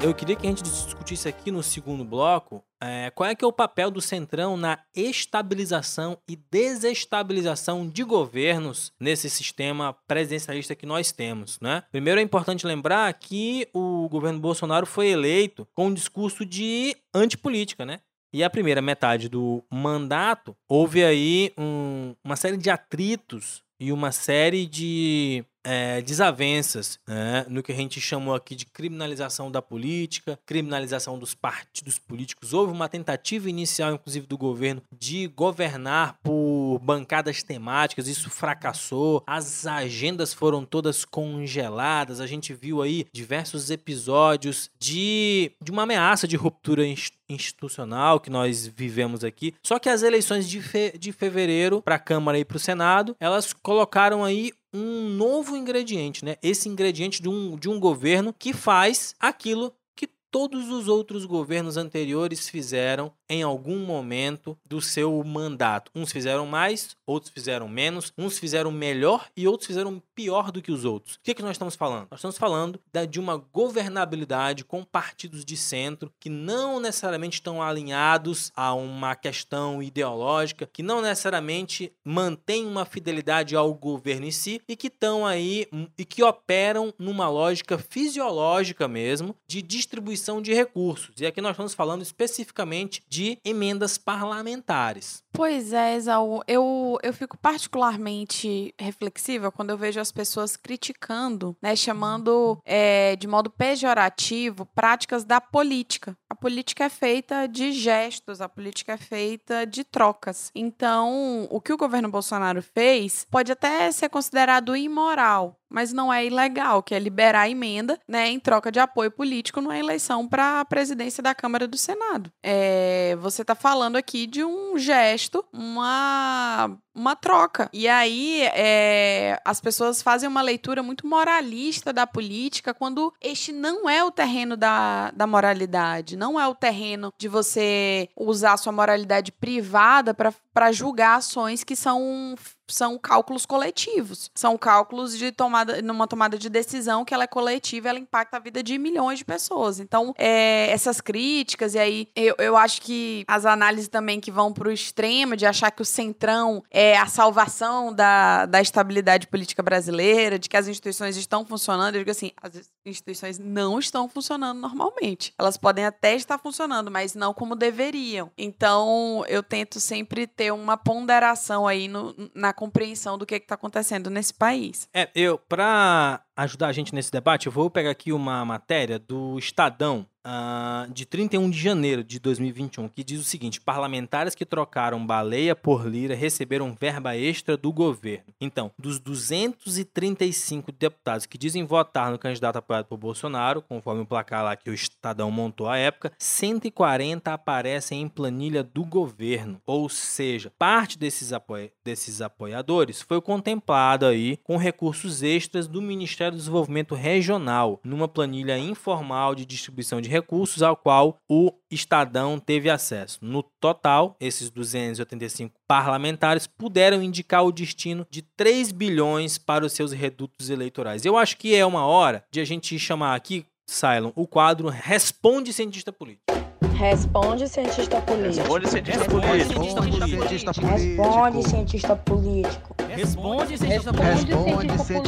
Eu 0.00 0.14
queria 0.14 0.36
que 0.36 0.46
a 0.46 0.50
gente 0.50 0.62
discutisse 0.62 1.28
aqui 1.28 1.50
no 1.50 1.60
segundo 1.60 2.04
bloco 2.04 2.62
é, 2.80 3.10
qual 3.10 3.28
é 3.28 3.34
que 3.34 3.44
é 3.44 3.48
o 3.48 3.52
papel 3.52 3.90
do 3.90 4.00
Centrão 4.00 4.56
na 4.56 4.78
estabilização 4.94 6.16
e 6.28 6.36
desestabilização 6.36 7.88
de 7.88 8.04
governos 8.04 8.92
nesse 9.00 9.28
sistema 9.28 9.92
presidencialista 10.06 10.76
que 10.76 10.86
nós 10.86 11.10
temos. 11.10 11.58
Né? 11.60 11.82
Primeiro 11.90 12.20
é 12.20 12.22
importante 12.22 12.64
lembrar 12.64 13.12
que 13.14 13.66
o 13.74 14.08
governo 14.08 14.38
Bolsonaro 14.38 14.86
foi 14.86 15.08
eleito 15.08 15.66
com 15.74 15.88
um 15.88 15.94
discurso 15.94 16.46
de 16.46 16.96
antipolítica, 17.12 17.84
né? 17.84 17.98
E 18.32 18.44
a 18.44 18.48
primeira 18.48 18.80
metade 18.80 19.28
do 19.28 19.64
mandato 19.68 20.56
houve 20.68 21.02
aí 21.02 21.52
um, 21.58 22.14
uma 22.24 22.36
série 22.36 22.56
de 22.56 22.70
atritos 22.70 23.62
e 23.80 23.90
uma 23.90 24.12
série 24.12 24.64
de 24.64 25.44
é, 25.64 26.00
desavenças 26.02 26.98
né, 27.06 27.46
no 27.48 27.62
que 27.62 27.72
a 27.72 27.74
gente 27.74 28.00
chamou 28.00 28.34
aqui 28.34 28.54
de 28.54 28.66
criminalização 28.66 29.50
da 29.50 29.62
política, 29.62 30.38
criminalização 30.44 31.18
dos 31.18 31.34
partidos 31.34 31.98
políticos. 31.98 32.52
Houve 32.52 32.72
uma 32.72 32.88
tentativa 32.88 33.48
inicial, 33.48 33.94
inclusive, 33.94 34.26
do 34.26 34.38
governo 34.38 34.82
de 34.92 35.28
governar 35.28 36.18
por 36.22 36.78
bancadas 36.82 37.42
temáticas, 37.42 38.08
isso 38.08 38.30
fracassou, 38.30 39.22
as 39.26 39.66
agendas 39.66 40.32
foram 40.32 40.64
todas 40.64 41.04
congeladas, 41.04 42.20
a 42.20 42.26
gente 42.26 42.52
viu 42.54 42.82
aí 42.82 43.06
diversos 43.12 43.70
episódios 43.70 44.70
de, 44.78 45.52
de 45.62 45.70
uma 45.70 45.82
ameaça 45.82 46.26
de 46.26 46.36
ruptura 46.36 46.82
institucional 47.28 48.20
que 48.20 48.30
nós 48.30 48.66
vivemos 48.66 49.24
aqui. 49.24 49.54
Só 49.62 49.78
que 49.78 49.88
as 49.88 50.02
eleições 50.02 50.48
de, 50.48 50.60
fe 50.60 50.96
de 50.98 51.12
fevereiro 51.12 51.82
para 51.82 51.96
a 51.96 51.98
Câmara 51.98 52.38
e 52.38 52.44
para 52.44 52.56
o 52.56 52.60
Senado, 52.60 53.16
elas 53.18 53.52
colocaram 53.52 54.24
aí 54.24 54.52
um 54.72 55.08
novo 55.08 55.56
ingrediente, 55.56 56.24
né? 56.24 56.36
Esse 56.42 56.68
ingrediente 56.68 57.20
de 57.20 57.28
um, 57.28 57.56
de 57.56 57.68
um 57.68 57.78
governo 57.78 58.32
que 58.32 58.52
faz 58.52 59.14
aquilo 59.20 59.72
que 59.94 60.06
todos 60.30 60.70
os 60.70 60.88
outros 60.88 61.24
governos 61.24 61.76
anteriores 61.76 62.48
fizeram 62.48 63.12
em 63.32 63.42
algum 63.42 63.78
momento 63.78 64.58
do 64.68 64.82
seu 64.82 65.24
mandato. 65.24 65.90
Uns 65.94 66.12
fizeram 66.12 66.44
mais, 66.44 66.94
outros 67.06 67.32
fizeram 67.32 67.66
menos, 67.66 68.12
uns 68.18 68.38
fizeram 68.38 68.70
melhor 68.70 69.26
e 69.34 69.48
outros 69.48 69.68
fizeram 69.68 70.02
pior 70.14 70.52
do 70.52 70.60
que 70.60 70.70
os 70.70 70.84
outros. 70.84 71.14
O 71.14 71.20
que, 71.22 71.30
é 71.30 71.34
que 71.34 71.40
nós 71.40 71.52
estamos 71.52 71.74
falando? 71.74 72.08
Nós 72.10 72.20
estamos 72.20 72.36
falando 72.36 72.78
de 73.08 73.18
uma 73.18 73.38
governabilidade 73.38 74.66
com 74.66 74.84
partidos 74.84 75.46
de 75.46 75.56
centro 75.56 76.12
que 76.20 76.28
não 76.28 76.78
necessariamente 76.78 77.38
estão 77.38 77.62
alinhados 77.62 78.52
a 78.54 78.74
uma 78.74 79.14
questão 79.16 79.82
ideológica, 79.82 80.68
que 80.70 80.82
não 80.82 81.00
necessariamente 81.00 81.90
mantêm 82.04 82.66
uma 82.66 82.84
fidelidade 82.84 83.56
ao 83.56 83.72
governo 83.72 84.26
em 84.26 84.30
si 84.30 84.60
e 84.68 84.76
que 84.76 84.88
estão 84.88 85.24
aí 85.24 85.66
hum, 85.72 85.86
e 85.96 86.04
que 86.04 86.22
operam 86.22 86.92
numa 86.98 87.30
lógica 87.30 87.78
fisiológica 87.78 88.86
mesmo 88.86 89.34
de 89.46 89.62
distribuição 89.62 90.42
de 90.42 90.52
recursos. 90.52 91.18
E 91.18 91.24
aqui 91.24 91.40
nós 91.40 91.52
estamos 91.52 91.72
falando 91.72 92.02
especificamente 92.02 93.02
de 93.08 93.21
de 93.22 93.38
emendas 93.44 93.96
parlamentares. 93.96 95.22
Pois 95.32 95.72
é, 95.72 95.94
Exaú. 95.94 96.42
Eu, 96.46 96.98
eu 97.02 97.12
fico 97.12 97.38
particularmente 97.38 98.74
reflexiva 98.78 99.50
quando 99.50 99.70
eu 99.70 99.78
vejo 99.78 100.00
as 100.00 100.12
pessoas 100.12 100.56
criticando, 100.56 101.56
né, 101.62 101.74
chamando 101.74 102.60
é, 102.64 103.16
de 103.16 103.26
modo 103.26 103.48
pejorativo 103.48 104.66
práticas 104.74 105.24
da 105.24 105.40
política. 105.40 106.16
A 106.28 106.34
política 106.34 106.84
é 106.84 106.88
feita 106.88 107.46
de 107.46 107.72
gestos, 107.72 108.40
a 108.40 108.48
política 108.48 108.92
é 108.92 108.96
feita 108.96 109.64
de 109.64 109.84
trocas. 109.84 110.50
Então, 110.54 111.46
o 111.50 111.60
que 111.60 111.72
o 111.72 111.78
governo 111.78 112.10
Bolsonaro 112.10 112.62
fez 112.62 113.26
pode 113.30 113.52
até 113.52 113.90
ser 113.92 114.08
considerado 114.08 114.76
imoral, 114.76 115.56
mas 115.72 115.92
não 115.92 116.12
é 116.12 116.24
ilegal, 116.24 116.82
que 116.82 116.94
é 116.94 116.98
liberar 116.98 117.48
emenda, 117.48 117.98
né, 118.06 118.28
em 118.28 118.38
troca 118.38 118.70
de 118.70 118.78
apoio 118.78 119.10
político 119.10 119.60
numa 119.60 119.78
eleição 119.78 120.28
para 120.28 120.60
a 120.60 120.64
presidência 120.64 121.22
da 121.22 121.34
Câmara 121.34 121.66
do 121.66 121.78
Senado. 121.78 122.30
É, 122.42 123.16
você 123.20 123.42
está 123.42 123.54
falando 123.54 123.96
aqui 123.96 124.26
de 124.26 124.44
um 124.44 124.78
gesto, 124.78 125.44
uma 125.52 126.70
uma 126.94 127.16
troca. 127.16 127.70
E 127.72 127.88
aí 127.88 128.42
é, 128.52 129.40
as 129.44 129.60
pessoas 129.60 130.02
fazem 130.02 130.28
uma 130.28 130.42
leitura 130.42 130.82
muito 130.82 131.06
moralista 131.06 131.92
da 131.92 132.06
política 132.06 132.74
quando 132.74 133.12
este 133.20 133.52
não 133.52 133.88
é 133.88 134.04
o 134.04 134.10
terreno 134.10 134.56
da, 134.56 135.10
da 135.12 135.26
moralidade, 135.26 136.16
não 136.16 136.38
é 136.38 136.46
o 136.46 136.54
terreno 136.54 137.12
de 137.18 137.28
você 137.28 138.08
usar 138.16 138.56
sua 138.56 138.72
moralidade 138.72 139.32
privada 139.32 140.14
para 140.14 140.72
julgar 140.72 141.16
ações 141.16 141.64
que 141.64 141.74
são 141.74 142.34
são 142.74 142.98
cálculos 142.98 143.46
coletivos. 143.46 144.30
São 144.34 144.56
cálculos 144.56 145.16
de 145.16 145.30
tomada, 145.32 145.80
numa 145.82 146.06
tomada 146.06 146.38
de 146.38 146.48
decisão 146.48 147.04
que 147.04 147.14
ela 147.14 147.24
é 147.24 147.26
coletiva, 147.26 147.88
ela 147.88 147.98
impacta 147.98 148.36
a 148.36 148.40
vida 148.40 148.62
de 148.62 148.78
milhões 148.78 149.18
de 149.18 149.24
pessoas. 149.24 149.80
Então, 149.80 150.14
é, 150.18 150.70
essas 150.70 151.00
críticas, 151.00 151.74
e 151.74 151.78
aí 151.78 152.08
eu, 152.14 152.34
eu 152.38 152.56
acho 152.56 152.80
que 152.82 153.24
as 153.26 153.44
análises 153.44 153.88
também 153.88 154.20
que 154.20 154.30
vão 154.30 154.52
para 154.52 154.68
o 154.68 154.72
extremo 154.72 155.36
de 155.36 155.46
achar 155.46 155.70
que 155.70 155.82
o 155.82 155.84
centrão 155.84 156.62
é 156.70 156.96
a 156.96 157.06
salvação 157.06 157.92
da, 157.92 158.46
da 158.46 158.60
estabilidade 158.60 159.26
política 159.26 159.62
brasileira, 159.62 160.38
de 160.38 160.48
que 160.48 160.56
as 160.56 160.68
instituições 160.68 161.16
estão 161.16 161.44
funcionando, 161.44 161.94
eu 161.94 162.00
digo 162.00 162.10
assim, 162.10 162.32
as 162.42 162.70
instituições 162.84 163.38
não 163.38 163.78
estão 163.78 164.08
funcionando 164.08 164.60
normalmente. 164.60 165.34
Elas 165.38 165.56
podem 165.56 165.84
até 165.84 166.14
estar 166.14 166.38
funcionando, 166.38 166.90
mas 166.90 167.14
não 167.14 167.34
como 167.34 167.54
deveriam. 167.54 168.30
Então, 168.36 169.24
eu 169.28 169.42
tento 169.42 169.80
sempre 169.80 170.26
ter 170.26 170.52
uma 170.52 170.76
ponderação 170.76 171.66
aí 171.66 171.88
no, 171.88 172.14
na 172.34 172.52
compreensão 172.62 173.18
do 173.18 173.26
que 173.26 173.34
está 173.34 173.56
acontecendo 173.56 174.08
nesse 174.08 174.32
país. 174.32 174.88
É, 174.94 175.10
eu, 175.16 175.36
para 175.36 176.22
ajudar 176.36 176.68
a 176.68 176.72
gente 176.72 176.94
nesse 176.94 177.10
debate, 177.10 177.46
eu 177.46 177.52
vou 177.52 177.70
pegar 177.70 177.90
aqui 177.90 178.12
uma 178.12 178.44
matéria 178.44 178.98
do 178.98 179.38
Estadão, 179.38 180.06
uh, 180.26 180.90
de 180.92 181.04
31 181.04 181.50
de 181.50 181.58
janeiro 181.58 182.02
de 182.02 182.18
2021, 182.18 182.88
que 182.88 183.04
diz 183.04 183.20
o 183.20 183.24
seguinte: 183.24 183.60
parlamentares 183.60 184.34
que 184.34 184.44
trocaram 184.44 185.04
baleia 185.04 185.54
por 185.54 185.86
lira 185.86 186.14
receberam 186.14 186.76
verba 186.78 187.16
extra 187.16 187.56
do 187.56 187.72
governo. 187.72 188.26
Então, 188.40 188.70
dos 188.78 188.98
235 188.98 190.72
deputados 190.72 191.26
que 191.26 191.38
dizem 191.38 191.64
votar 191.64 192.10
no 192.10 192.18
candidato 192.18 192.56
apoiado 192.56 192.86
por 192.86 192.96
Bolsonaro, 192.96 193.62
conforme 193.62 194.02
o 194.02 194.06
placar 194.06 194.44
lá 194.44 194.56
que 194.56 194.70
o 194.70 194.74
Estadão 194.74 195.30
montou 195.30 195.68
à 195.68 195.76
época, 195.76 196.12
140 196.18 197.32
aparecem 197.32 198.02
em 198.02 198.08
planilha 198.08 198.62
do 198.62 198.84
governo. 198.84 199.60
Ou 199.66 199.88
seja, 199.88 200.52
parte 200.58 200.98
desses, 200.98 201.32
apoia 201.32 201.70
desses 201.84 202.20
apoiadores 202.20 203.02
foi 203.02 203.20
contemplado 203.20 204.06
aí 204.06 204.38
com 204.42 204.56
recursos 204.56 205.22
extras 205.22 205.66
do 205.66 205.82
Ministério 205.82 206.31
do 206.32 206.38
Desenvolvimento 206.38 206.94
Regional, 206.94 207.80
numa 207.84 208.08
planilha 208.08 208.58
informal 208.58 209.34
de 209.34 209.46
distribuição 209.46 210.00
de 210.00 210.08
recursos 210.08 210.62
ao 210.62 210.76
qual 210.76 211.18
o 211.28 211.52
Estadão 211.70 212.38
teve 212.38 212.68
acesso. 212.68 213.18
No 213.22 213.42
total, 213.42 214.16
esses 214.18 214.50
285 214.50 215.54
parlamentares 215.68 216.46
puderam 216.46 217.02
indicar 217.02 217.44
o 217.44 217.52
destino 217.52 218.06
de 218.10 218.22
3 218.22 218.72
bilhões 218.72 219.38
para 219.38 219.64
os 219.64 219.72
seus 219.72 219.92
redutos 219.92 220.50
eleitorais. 220.50 221.04
Eu 221.04 221.16
acho 221.16 221.36
que 221.36 221.54
é 221.54 221.64
uma 221.64 221.86
hora 221.86 222.24
de 222.30 222.40
a 222.40 222.44
gente 222.44 222.78
chamar 222.78 223.14
aqui, 223.14 223.46
Cylon, 223.66 224.12
o 224.16 224.26
quadro 224.26 224.68
Responde 224.68 225.52
Cientista 225.52 225.92
Político. 225.92 226.51
Responde, 226.74 227.48
cientista 227.48 228.00
político. 228.00 228.36
Responde, 228.38 228.68
cientista 228.68 229.04
político. 229.04 229.60
Responde, 229.62 231.48
cientista 231.48 231.96
político. 231.96 232.76
Responde, 232.88 233.58
cientista 233.58 233.92
político. 233.92 234.32